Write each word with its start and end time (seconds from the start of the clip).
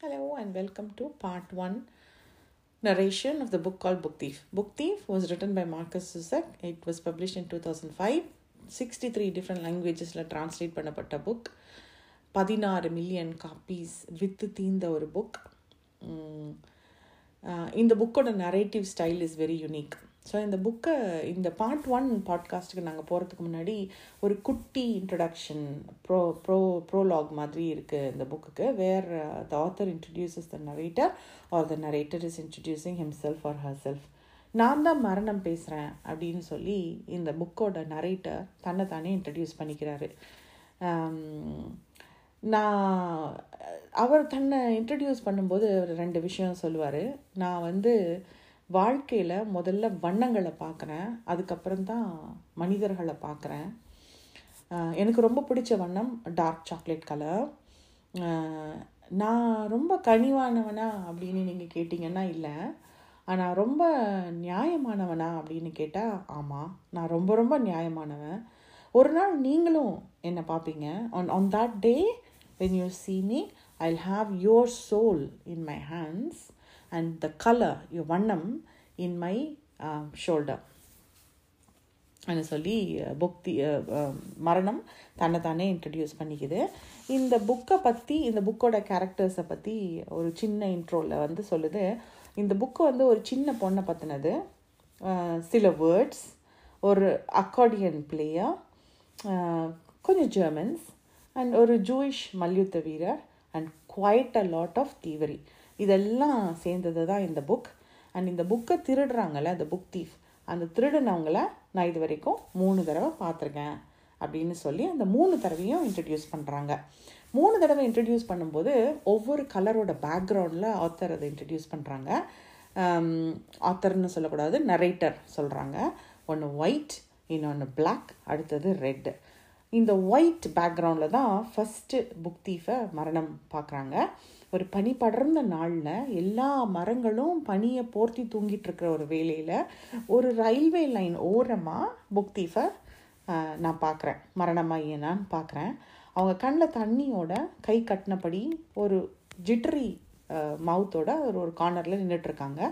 Hello 0.00 0.36
and 0.38 0.54
welcome 0.54 0.90
to 0.96 1.08
part 1.18 1.52
one 1.52 1.88
narration 2.82 3.42
of 3.42 3.50
the 3.50 3.58
book 3.58 3.80
called 3.80 4.00
Book 4.00 4.16
Thief. 4.16 4.44
Book 4.52 4.70
Thief 4.76 5.08
was 5.08 5.28
written 5.28 5.54
by 5.54 5.64
Marcus 5.64 6.04
Susek. 6.12 6.44
It 6.62 6.86
was 6.86 7.00
published 7.00 7.36
in 7.36 7.48
2005. 7.48 8.22
63 8.68 9.30
different 9.38 9.60
languagesல 9.66 10.24
translate 10.34 10.74
பண்ணப்பட்ட 10.76 11.18
book 11.26 11.48
பதினாறு 12.34 12.90
million 12.90 13.34
copies 13.44 13.96
வித்து 14.20 14.48
தீந்த 14.60 14.90
ஒரு 14.96 15.08
book 15.16 15.38
இந்த 17.82 17.94
புக்கோட 18.02 18.36
narrative 18.44 18.86
style 18.92 19.20
is 19.28 19.36
very 19.42 19.58
unique 19.64 19.96
so 20.30 20.36
இந்த 20.42 20.56
புக்கை 20.56 20.94
இந்த 21.32 21.48
பார்ட் 21.52 21.86
ஒன் 21.88 22.08
பாட்காஸ்ட்டுக்கு 22.28 22.88
நாங்கள் 22.88 23.08
போகிறதுக்கு 23.10 23.46
முன்னாடி 23.46 23.76
ஒரு 24.20 24.36
குட்டி 24.40 24.84
இன்ட்ரடக்ஷன் 25.00 25.64
ப்ரோ 26.06 26.20
ப்ரோ 26.46 26.58
ப்ரோலாக் 26.90 27.32
மாதிரி 27.32 27.66
இருக்குது 27.74 28.12
இந்த 28.12 28.24
புக்குக்கு 28.24 28.66
where 28.74 29.10
the 29.48 29.56
author 29.64 29.92
introduces 29.94 30.52
the 30.54 30.60
narrator 30.70 31.12
or 31.50 31.66
the 31.66 31.78
narrator 31.86 32.24
is 32.24 32.40
introducing 32.40 33.00
himself 33.02 33.44
or 33.46 33.60
herself 33.82 34.06
நான் 34.54 34.82
தான் 34.82 35.00
மரணம் 35.00 35.42
பேசுகிறேன் 35.42 35.90
அப்படின்னு 36.04 36.42
சொல்லி 36.42 36.78
இந்த 37.06 37.30
புக்கோட 37.32 37.78
நரேட்டர் 37.86 38.42
தன்னை 38.60 38.84
தானே 38.86 39.10
இன்ட்ரடியூஸ் 39.16 39.58
பண்ணிக்கிறாரு. 39.58 40.08
Um, 40.80 41.18
நான் 42.42 42.82
அவர் 43.92 44.24
தன்னை 44.26 44.58
இன்ட்ரடியூஸ் 44.78 45.24
பண்ணும்போது 45.24 45.68
ரெண்டு 45.94 46.18
விஷயம் 46.20 46.54
சொல்லுவார். 46.54 47.02
நான் 47.34 47.60
வந்து 47.60 47.94
வாழ்க்கையில் 48.70 49.36
முதல்ல 49.54 49.86
வண்ணங்களை 50.04 50.52
பார்க்குறேன் 50.64 51.08
அதுக்கப்புறம் 51.24 51.86
தான் 51.90 52.08
மனிதர்களை 52.62 53.14
பார்க்குறேன் 53.22 53.68
எனக்கு 55.00 55.20
ரொம்ப 55.26 55.40
பிடிச்ச 55.48 55.70
வண்ணம் 55.76 56.10
டார்க் 56.40 56.68
சாக்லேட் 56.70 57.08
கலர் 57.10 57.46
நான் 59.20 59.46
ரொம்ப 59.74 59.92
கனிவானவனா 60.08 60.88
அப்படின்னு 61.08 61.42
நீங்கள் 61.50 61.74
கேட்டிங்கன்னா 61.76 62.24
இல்லை. 62.34 62.54
ஆனால் 63.28 63.56
ரொம்ப 63.62 63.82
நியாயமானவனா 64.44 65.28
அப்படின்னு 65.38 65.70
கேட்டால் 65.80 66.14
ஆமாம் 66.38 66.70
நான் 66.96 67.12
ரொம்ப 67.14 67.30
ரொம்ப 67.34 67.54
நியாயமானவன். 67.58 68.38
ஒரு 68.94 69.10
நாள் 69.12 69.34
நீங்களும் 69.46 69.94
என்னை 70.28 70.42
பார்ப்பீங்க 70.52 70.86
on 71.18 71.32
on 71.36 71.48
that 71.56 71.76
day 71.86 71.96
when 72.60 72.76
you 72.80 72.86
see 73.02 73.16
me 73.30 73.40
I 73.80 73.90
have 74.08 74.30
your 74.46 74.72
soul 74.88 75.24
in 75.54 75.64
my 75.70 75.78
hands 75.92 76.44
and 76.92 77.12
the 77.24 77.28
colour 77.44 77.80
யோ 77.96 78.02
வண்ணம் 78.06 78.48
இன் 79.04 79.16
மை 79.24 79.36
ஷோல்டர் 80.24 80.62
அப்படின்னு 82.22 82.52
சொல்லி 82.52 82.74
புக்தி 83.20 83.52
மரணம் 84.46 84.80
தன்னை 85.20 85.38
தானே 85.40 85.66
இன்ட்ரடியூஸ் 85.72 86.18
பண்ணிக்குது. 86.18 86.58
இந்த 87.08 87.34
புக்கை 87.48 87.76
பற்றி 87.82 88.16
இந்த 88.28 88.40
புக்கோட 88.48 88.78
கேரக்டர்ஸை 88.90 89.44
பற்றி 89.46 89.76
ஒரு 90.08 90.28
சின்ன 90.34 90.60
இன்ட்ரோவில் 90.76 91.22
வந்து 91.24 91.42
சொல்லுது. 91.52 91.84
இந்த 92.36 92.54
புக்கு 92.54 92.82
வந்து 92.90 93.04
ஒரு 93.06 93.20
சின்ன 93.22 93.54
பொண்ணை 93.62 93.82
பற்றினது 93.84 94.32
சில 95.50 95.68
வேர்ட்ஸ் 95.82 96.24
ஒரு 96.82 97.06
அக்கார்டியன் 97.42 98.00
பிளேயர் 98.10 98.56
கொஞ்சம் 100.04 100.30
ஜெர்மன்ஸ் 100.36 100.84
அண்ட் 101.36 101.54
ஒரு 101.54 101.74
ஜூயிஷ் 101.88 102.24
மல்யுத்த 102.42 102.78
வீரர் 102.86 103.20
and 103.54 103.70
quite 103.94 104.36
a 104.42 104.44
lot 104.54 104.78
of 104.78 104.94
thievery 105.06 105.38
இதெல்லாம் 105.78 106.40
சேர்ந்தது 106.64 107.02
தான் 107.10 107.26
இந்த 107.28 107.40
புக் 107.50 107.68
அண்ட் 108.14 108.30
இந்த 108.32 108.44
புக்கை 108.52 108.76
திருடுறாங்கல்ல 108.88 109.54
அந்த 109.56 109.66
புக் 109.72 109.90
தீஃப் 109.90 110.14
அந்த 110.48 110.64
திருடினவங்கள 110.76 111.38
நான் 111.70 111.88
இது 111.90 112.00
வரைக்கும் 112.04 112.38
மூணு 112.52 112.80
தடவை 112.84 113.10
பார்த்துருக்கேன் 113.22 113.76
அப்படின்னு 114.20 114.54
சொல்லி 114.64 114.84
அந்த 114.92 115.04
மூணு 115.16 115.34
தடவையும் 115.38 115.84
இன்ட்ரடியூஸ் 115.88 116.30
பண்ணுறாங்க 116.32 116.74
மூணு 117.30 117.56
தடவை 117.58 117.82
இன்ட்ரடியூஸ் 117.88 118.30
பண்ணும்போது 118.30 118.72
ஒவ்வொரு 119.04 119.42
கலரோட 119.54 119.92
பேக்ரவுண்டில் 120.06 120.68
ஆத்தர் 120.84 121.14
அதை 121.16 121.26
இன்ட்ரடியூஸ் 121.30 121.72
பண்ணுறாங்க 121.72 122.10
ஆத்தர்னு 123.70 124.14
சொல்லக்கூடாது 124.14 124.56
நரேட்டர் 124.70 125.16
சொல்கிறாங்க 125.36 125.76
ஒன்று 126.26 126.48
ஒயிட் 126.56 126.96
இன்னொன்று 127.34 127.66
பிளாக் 127.78 128.10
அடுத்தது 128.32 128.68
ரெட்டு 128.86 129.12
இந்த 129.72 129.92
ஒயிட் 130.14 130.46
பேக்ரவுண்டில் 130.58 131.14
தான் 131.18 131.32
ஃபஸ்ட்டு 131.52 131.98
புக் 132.24 132.42
தீஃபை 132.48 132.76
மரணம் 132.98 133.30
பார்க்குறாங்க. 133.54 133.96
ஒரு 134.52 134.64
பனி 134.64 134.92
படர்ந்த 134.94 135.40
நாளில் 135.42 136.06
எல்லா 136.14 136.50
மரங்களும் 136.64 137.38
பனியை 137.46 137.82
போர்த்தி 137.94 138.22
தூங்கிட்டு 138.24 138.62
இருக்கிற 138.62 138.90
ஒரு 138.90 139.06
வேலையில் 139.06 139.56
ஒரு 140.06 140.28
ரயில்வே 140.34 140.84
லைன் 140.86 141.16
ஓரமாக 141.16 141.94
புக்தீஃபை 142.14 142.64
நான் 143.56 143.82
பார்க்குறேன் 143.82 144.20
மரணமாயினான்னு 144.38 145.26
பார்க்குறேன் 145.30 145.72
அவங்க 146.16 146.34
கண்ணில் 146.36 146.74
தண்ணியோட 146.74 147.32
கை 147.60 147.76
கட்டினபடி 147.80 148.42
ஒரு 148.74 148.98
ஜிட்ரி 149.44 149.88
மவுத்தோட 150.66 151.10
ஒரு 151.20 151.36
ஒரு 151.38 151.52
கார்னரில் 151.60 152.00
நின்றுட்டுருக்காங்க 152.00 152.62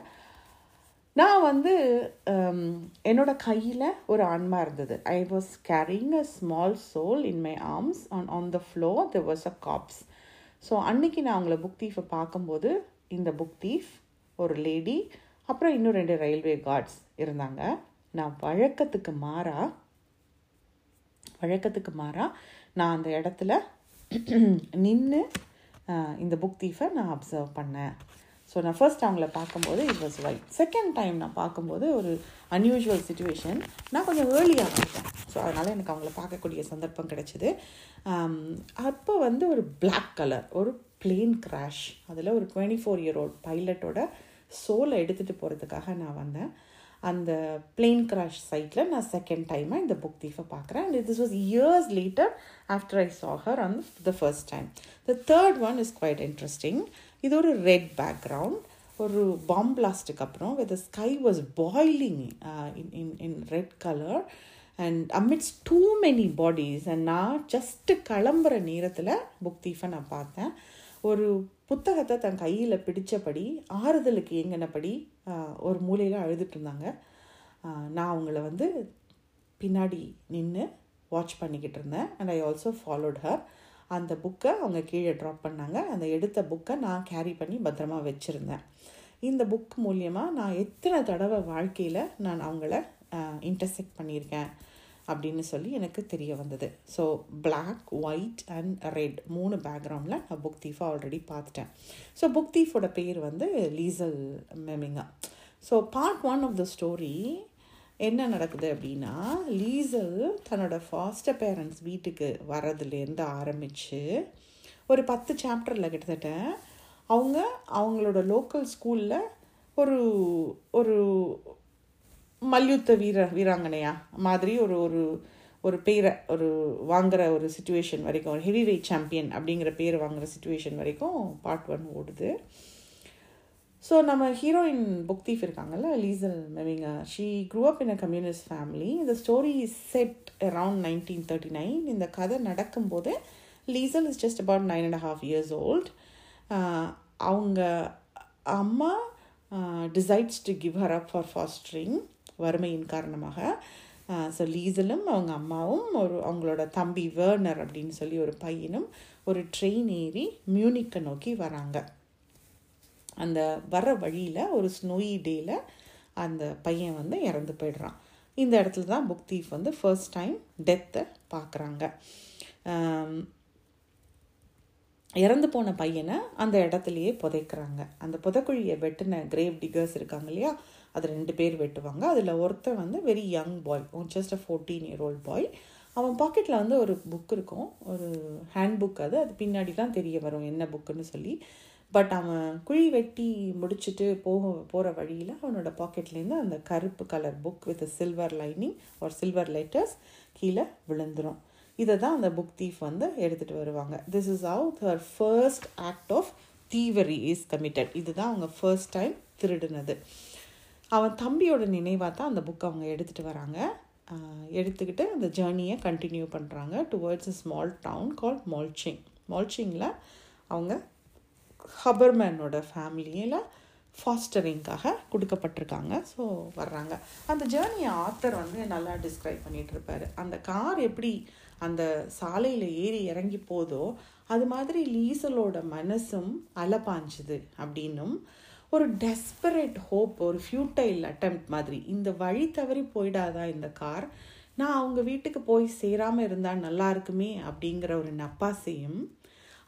நான் 1.16 1.42
வந்து 1.42 1.72
என்னோட 3.04 3.36
கையில் 3.36 3.86
ஒரு 4.06 4.22
ஆன்மா 4.22 4.60
இருந்தது. 4.60 4.96
I 5.04 5.18
was 5.24 5.52
carrying 5.68 6.12
a 6.12 6.24
small 6.34 6.76
soul 6.94 7.22
in 7.24 7.40
my 7.40 7.54
arms 7.68 8.02
on 8.08 8.28
on 8.28 8.50
the 8.50 8.60
floor 8.66 9.06
the 9.08 9.20
was 9.20 9.46
a 9.46 9.54
corpse 9.66 10.00
so 10.62 10.74
அன்னைக்கு 10.90 11.20
நான் 11.24 11.36
அவங்கள 11.38 11.56
புக் 11.64 11.80
தீஃபை 11.82 12.04
பார்க்கும்போது 12.16 12.70
இந்த 13.16 13.30
புக் 13.40 13.56
தீஃப் 13.64 13.90
ஒரு 14.38 14.54
லேடி 14.66 14.96
அப்புறம் 15.48 15.74
இன்னும் 15.76 15.96
ரெண்டு 15.98 16.14
ரயில்வே 16.22 16.54
கார்ட்ஸ் 16.68 16.96
இருந்தாங்க. 17.24 17.60
நான் 18.14 18.34
வழக்கத்துக்கு 18.46 19.12
மாறா 19.26 19.58
வழக்கத்துக்கு 21.42 21.92
மாறா 22.02 22.26
நான் 22.78 22.94
அந்த 22.96 23.08
இடத்துல 23.20 23.52
நின்று 24.84 25.20
இந்த 26.24 26.34
புக் 26.42 26.60
தீஃபை 26.62 26.86
நான் 26.98 27.12
அப்சர்வ் 27.14 27.50
பண்ணேன். 27.58 27.94
ஸோ 28.50 28.56
நான் 28.64 28.78
ஃபர்ஸ்ட் 28.78 29.04
அவங்கள 29.06 29.26
பார்க்கும்போது 29.38 29.82
it 29.90 30.02
was 30.04 30.18
white 30.26 30.44
second 30.58 30.92
time 30.98 31.16
நான் 31.22 31.38
பார்க்கும்போது 31.42 31.86
ஒரு 31.98 32.12
அன்யூஷுவல் 32.56 33.06
சுச்சுவேஷன் 33.08 33.60
நான் 33.94 34.06
கொஞ்சம் 34.08 34.30
ஏர்லியாக 34.38 34.70
வந்துட்டேன். 34.74 35.08
ஸோ 35.36 35.40
அதனால் 35.44 35.72
எனக்கு 35.72 35.92
அவங்கள 35.92 36.10
பார்க்கக்கூடிய 36.18 36.60
சந்தர்ப்பம் 36.72 37.10
கிடைச்சிது. 37.12 37.48
Um, 38.12 38.36
அப்போ 38.88 39.14
வந்து 39.26 39.44
ஒரு 39.54 39.62
பிளாக் 39.82 40.12
கலர் 40.20 40.46
ஒரு 40.58 40.70
பிளேன் 41.02 41.34
கிராஷ் 41.46 41.82
அதில் 42.10 42.36
ஒரு 42.36 42.46
டுவெண்ட்டி 42.52 42.78
ஃபோர் 42.82 43.02
இயர் 43.02 43.18
ஓல்ட் 43.22 43.36
பைலட்டோட 43.46 44.00
சோலை 44.60 44.96
எடுத்துகிட்டு 45.02 45.34
போகிறதுக்காக 45.40 45.94
நான் 46.02 46.18
வந்தேன். 46.22 46.50
அந்த 47.02 47.32
பிளேன் 47.78 48.04
கிராஷ் 48.12 48.40
சைட்டில் 48.50 48.90
நான் 48.92 49.08
செகண்ட் 49.16 49.46
டைமாக 49.52 49.82
இந்த 49.84 49.96
புக் 50.04 50.20
தீஃபை 50.24 50.44
பார்க்குறேன். 50.54 50.86
And 50.86 51.08
this 51.10 51.20
was 51.24 51.36
years 51.44 51.90
later 51.98 52.32
after 52.76 53.00
I 53.04 53.06
saw 53.20 53.34
her 53.46 53.62
on 53.66 53.76
the 54.08 54.14
first 54.20 54.48
time 54.54 54.68
the 55.08 55.18
third 55.32 55.60
one 55.68 55.78
is 55.84 55.94
quite 56.00 56.22
interesting 56.28 56.80
இது 57.24 57.34
ஒரு 57.42 57.52
ரெட் 57.70 57.90
பேக்ரவுண்ட் 58.02 58.62
ஒரு 58.98 59.22
பாம் 59.50 59.72
பிளாஸ்ட்டுக்கு 59.78 60.24
அப்புறம் 60.26 60.52
with 60.60 60.76
sky 60.88 61.10
was 61.26 61.40
boiling 61.62 62.22
in 62.82 62.92
in 63.02 63.14
in 63.26 63.38
red 63.54 63.74
colour 63.78 64.22
and 64.84 65.10
amidst 65.18 65.52
too 65.68 65.78
many 66.02 66.26
bodies 66.40 66.86
and 66.92 67.04
நான் 67.10 67.44
just 67.52 67.92
கிளம்புற 68.08 68.54
நேரத்தில் 68.70 69.12
book 69.44 69.62
தீஃபை 69.66 69.88
நான் 69.94 70.12
பார்த்தேன். 70.16 70.52
ஒரு 71.08 71.26
புத்தகத்தை 71.70 72.16
தன் 72.18 72.42
கையில் 72.44 72.82
பிடித்தபடி 72.86 73.44
ஆறுதலுக்கு 73.82 74.32
ஏங்கினபடி 74.40 74.92
ஒரு 75.66 75.78
மூலையில் 75.86 76.22
அழுதுட்டு 76.24 76.56
இருந்தாங்க. 76.56 76.86
நான் 77.96 78.12
அவங்கள 78.12 78.38
வந்து 78.48 78.66
பின்னாடி 79.60 80.00
நின்று 80.34 80.64
வாட்ச் 81.08 81.38
பண்ணிக்கிட்டு 81.38 81.78
இருந்தேன். 81.78 82.08
And 82.18 82.30
I 82.34 82.38
also 82.42 82.70
followed 82.80 83.20
her 83.24 83.42
அந்த 83.96 84.12
புக்கை 84.24 84.50
அவங்க 84.60 84.80
கீழே 84.90 85.12
ட்ராப் 85.20 85.44
பண்ணாங்க. 85.46 85.78
அந்த 85.94 86.04
எடுத்த 86.16 86.42
புக்கை 86.50 86.74
நான் 86.86 87.06
கேரி 87.10 87.32
பண்ணி 87.40 87.56
பத்திரமா 87.66 87.98
வச்சுருந்தேன். 88.08 88.64
இந்த 89.28 89.42
புக் 89.52 89.74
மூலியமாக 89.84 90.34
நான் 90.38 90.58
எத்தனை 90.64 90.98
தடவை 91.02 91.38
வாழ்க்கையில் 91.52 92.02
நான் 92.18 92.40
அவங்கள 92.48 92.74
இன்டர்செக்ட் 93.50 93.98
பண்ணியிருக்கேன் 93.98 94.50
அப்படின்னு 95.08 95.42
சொல்லி 95.50 95.70
எனக்கு 95.72 96.00
தெரிய 96.06 96.32
வந்தது. 96.36 96.68
So 96.96 97.02
black 97.42 97.90
white 98.04 98.42
and 98.48 98.84
red 98.98 99.20
மூணு 99.26 99.56
பேக்ரவுண்டில் 99.56 100.22
நான் 100.28 100.42
புக் 100.44 100.62
தீஃபை 100.64 100.84
ஆல்ரெடி 100.88 101.20
பார்த்துட்டேன். 101.32 101.68
ஸோ 102.20 102.24
புக் 102.36 102.54
தீஃபோட 102.56 102.88
பேர் 102.92 103.20
வந்து 103.28 103.48
Liesel 103.80 104.18
மெமிங்கா 104.68 105.04
so 105.64 105.76
part 105.90 106.24
one 106.24 106.42
of 106.42 106.56
the 106.56 106.66
story 106.74 107.14
என்ன 107.98 108.26
நடக்குது 108.26 108.66
அப்படின்னா 108.74 109.12
லீசல் 109.60 110.16
தன்னோட 110.48 110.76
ஃபாஸ்டர் 110.88 111.38
பேரண்ட்ஸ் 111.42 111.80
வீட்டுக்கு 111.82 112.28
வர்றதுலேருந்து 112.48 113.24
ஆரம்பித்து 113.38 114.00
ஒரு 114.86 115.04
பத்து 115.04 115.34
சாப்டரில் 115.34 115.90
கிட்டத்தட்ட 115.90 116.30
அவங்க 117.10 117.38
அவங்களோட 117.68 118.20
லோக்கல் 118.24 118.66
ஸ்கூலில் 118.74 119.16
ஒரு 119.76 119.96
ஒரு 120.70 120.96
மல்யுத்த 122.42 122.94
வீர 122.94 123.24
வீராங்கனையா 123.36 123.92
மாதிரி 124.16 124.52
ஒரு 124.58 124.76
ஒரு 124.80 125.02
ஒரு 125.64 125.76
பேரை 125.82 126.12
ஒரு 126.28 126.48
வாங்குகிற 126.86 127.22
ஒரு 127.32 127.46
சுச்சுவேஷன் 127.56 128.02
வரைக்கும் 128.02 128.32
ஒரு 128.32 128.40
ஹெவி 128.40 128.62
வெயிட் 128.64 128.88
சாம்பியன் 128.90 129.30
அப்படிங்கிற 129.32 129.70
பேர் 129.76 129.96
வாங்குகிற 129.96 130.26
சுச்சுவேஷன் 130.34 130.76
வரைக்கும் 130.76 131.18
பார்ட் 131.42 131.68
ஒன் 131.68 131.86
ஓடுது. 131.98 132.30
ஸோ 133.84 133.96
நம்ம 134.02 134.28
ஹீரோயின் 134.42 134.84
புக்தீஃப் 135.08 135.42
இருக்காங்கல்ல 135.44 135.88
Liesel 136.04 136.38
மெவிங்க 136.54 136.86
she 137.12 137.26
grew 137.54 137.62
up 137.62 137.82
in 137.82 137.90
a 137.90 137.98
communist 138.04 138.46
family 138.50 138.90
இந்த 139.02 139.14
story 139.22 139.54
set 139.92 140.30
around 140.40 140.80
nineteen 140.86 141.26
thirty 141.28 141.52
nine 141.52 141.82
இந்த 141.86 142.06
கதை 142.08 142.38
நடக்கும்போது 142.38 143.12
Liesel 143.68 144.08
is 144.08 144.20
just 144.24 144.42
about 144.44 144.68
nine 144.70 144.86
and 144.90 145.00
half 145.02 145.24
years 145.24 145.52
old 145.52 145.90
அவங்க 147.16 147.60
அம்மா 148.58 148.92
decides 149.92 150.40
to 150.44 150.54
give 150.56 150.76
her 150.82 150.92
up 150.92 151.08
for 151.12 151.28
fostering 151.34 151.96
வறுமையின் 152.44 152.86
காரணமாக. 152.94 153.38
So 154.36 154.42
லீசலும் 154.54 155.06
அவங்க 155.12 155.32
அம்மாவும் 155.40 155.86
ஒரு 156.02 156.16
அவங்களோட 156.28 156.64
தம்பி 156.78 157.04
வேர்னர் 157.18 157.60
அப்படின்னு 157.64 157.94
சொல்லி 158.00 158.16
ஒரு 158.24 158.34
பையனும் 158.44 158.88
ஒரு 159.30 159.40
ட்ரெயின் 159.56 159.90
ஏறி 160.02 160.24
மியூனிக்கை 160.56 161.00
நோக்கி 161.08 161.32
வராங்க. 161.44 161.76
அந்த 163.24 163.40
வர 163.74 163.94
வழியில் 164.04 164.52
ஒரு 164.58 164.68
ஸ்னோயி 164.78 165.14
டேயில் 165.28 165.56
அந்த 166.24 166.42
பையன் 166.66 166.98
வந்து 167.00 167.16
இறந்து 167.28 167.54
போயிடுறான். 167.60 167.96
இந்த 168.38 168.54
இடத்துல 168.62 168.88
தான் 168.92 169.08
புக் 169.10 169.28
தீஃப் 169.30 169.50
வந்து 169.56 169.70
ஃபர்ஸ்ட் 169.78 170.12
டைம் 170.16 170.36
டெத்தை 170.68 171.02
பார்க்குறாங்க. 171.34 171.82
இறந்து 175.24 175.48
போன 175.52 175.72
பையனை 175.82 176.16
அந்த 176.42 176.56
இடத்துலையே 176.66 177.12
புதைக்கிறாங்க. 177.22 177.82
அந்த 178.04 178.16
புதைக்குழியை 178.24 178.74
வெட்டின 178.82 179.20
கிரேவ் 179.34 179.54
டிகர்ஸ் 179.62 179.94
இருக்காங்க 179.98 180.28
இல்லையா? 180.32 180.50
அது 180.96 181.06
ரெண்டு 181.14 181.32
பேர் 181.40 181.54
வெட்டுவாங்க. 181.62 182.04
அதில் 182.12 182.40
ஒருத்தன் 182.44 182.80
வந்து 182.82 182.98
very 183.10 183.24
young 183.36 183.56
boy 183.68 183.86
just 184.16 184.36
a 184.36 184.40
fourteen 184.44 184.86
year 184.90 185.04
old 185.08 185.24
boy 185.28 185.46
அவன் 185.96 186.16
பாக்கெட்டில் 186.22 186.60
வந்து 186.62 186.76
ஒரு 186.84 186.94
புக் 187.12 187.32
இருக்கும். 187.34 187.68
ஒரு 187.92 188.08
ஹேண்ட் 188.54 188.76
புக் 188.82 189.00
அது. 189.04 189.16
அது 189.22 189.32
பின்னாடி 189.38 189.72
தான் 189.74 189.94
தெரிய 189.98 190.16
வரும் 190.24 190.48
என்ன 190.52 190.62
புக்குன்னு 190.72 191.06
சொல்லி. 191.12 191.34
பட் 191.92 192.12
அவன் 192.18 192.46
குழி 192.68 192.86
வெட்டி 192.94 193.26
முடிச்சுட்டு 193.62 194.06
போக 194.24 194.48
போகிற 194.72 194.90
வழியில் 194.98 195.32
அவனோட 195.42 195.68
பாக்கெட்லேருந்து 195.80 196.36
அந்த 196.44 196.56
கருப்பு 196.70 197.04
colour 197.12 197.36
book 197.44 197.66
with 197.68 197.84
silver 197.98 198.34
lining 198.40 198.74
ஒரு 199.02 199.14
சில்வர் 199.20 199.52
லெட்டர்ஸ் 199.56 199.94
கீழே 200.38 200.64
விழுந்துடும் 200.88 201.38
இதை 201.78 201.94
தான் 202.02 202.16
அந்த 202.18 202.28
புக் 202.38 202.56
தீஃப் 202.60 202.80
வந்து 202.88 203.06
எடுத்துகிட்டு 203.24 203.56
வருவாங்க. 203.62 203.96
This 204.14 204.28
is 204.34 204.44
how 204.50 204.68
her 204.84 205.02
first 205.14 205.66
act 205.90 206.12
of 206.18 206.30
thievery 206.70 207.18
is 207.32 207.44
committed 207.52 207.94
இதுதான் 208.00 208.30
அவங்க 208.32 208.48
ஃபர்ஸ்ட் 208.58 208.92
டைம் 208.98 209.14
திருடினது. 209.42 209.96
அவன் 210.94 211.18
தம்பியோட 211.22 211.64
நினைவாக 211.76 212.12
தான் 212.18 212.30
அந்த 212.32 212.42
புக் 212.48 212.66
அவங்க 212.68 212.86
எடுத்துகிட்டு 212.94 213.30
வராங்க. 213.30 213.58
எடுத்துக்கிட்டு 214.60 215.04
அந்த 215.14 215.28
ஜேர்னியை 215.38 215.76
கண்டினியூ 215.86 216.26
பண்ணுறாங்க 216.34 216.74
towards 216.92 217.30
a 217.32 217.34
small 217.40 217.72
town 217.86 218.12
call 218.20 218.40
Molching 218.52 219.00
மால்ச்சிங்கில் 219.32 219.88
அவங்க 220.54 220.74
ஹபர்மேனோட 221.82 222.56
ஃபேமிலியில் 222.68 223.38
ஃபாஸ்டரிங்காக 223.96 224.92
கொடுக்கப்பட்டிருக்காங்க. 225.12 225.94
ஸோ 226.12 226.22
வர்றாங்க. 226.60 226.94
அந்த 227.32 227.44
ஜேர்னியை 227.54 227.90
ஆத்தர் 228.06 228.36
வந்து 228.42 228.60
நல்லா 228.74 228.94
டிஸ்கிரைப் 229.06 229.44
பண்ணிகிட்டு 229.46 229.74
இருப்பார். 229.76 230.04
அந்த 230.22 230.36
கார் 230.50 230.80
எப்படி 230.88 231.12
அந்த 231.66 231.82
சாலையில் 232.18 232.66
ஏறி 232.84 233.00
இறங்கி 233.12 233.38
போதோ 233.50 233.84
அது 234.34 234.44
மாதிரி 234.46 234.80
லீசலோட 234.96 235.58
மனசும் 235.76 236.30
அலப்பாஞ்சுது 236.62 237.38
அப்படின்னும் 237.62 238.16
ஒரு 238.72 238.86
டெஸ்பரேட் 239.04 239.76
ஹோப் 239.88 240.16
ஒரு 240.26 240.38
ஃபியூட்டைல் 240.44 241.02
அட்டம்ப்ட் 241.10 241.50
மாதிரி. 241.54 241.78
இந்த 241.94 242.08
வழி 242.22 242.44
தவறி 242.56 242.82
போயிடாதா 242.94 243.44
இந்த 243.54 243.68
கார் 243.80 244.06
நான் 244.60 244.78
அவங்க 244.80 245.00
வீட்டுக்கு 245.10 245.40
போய் 245.40 245.66
சேராமல் 245.80 246.26
இருந்தால் 246.28 246.64
நல்லா 246.66 246.88
இருக்குமே 246.94 247.30
அப்படிங்கிற 247.48 247.92
ஒரு 248.02 248.12
நப்பாசையும் 248.22 249.00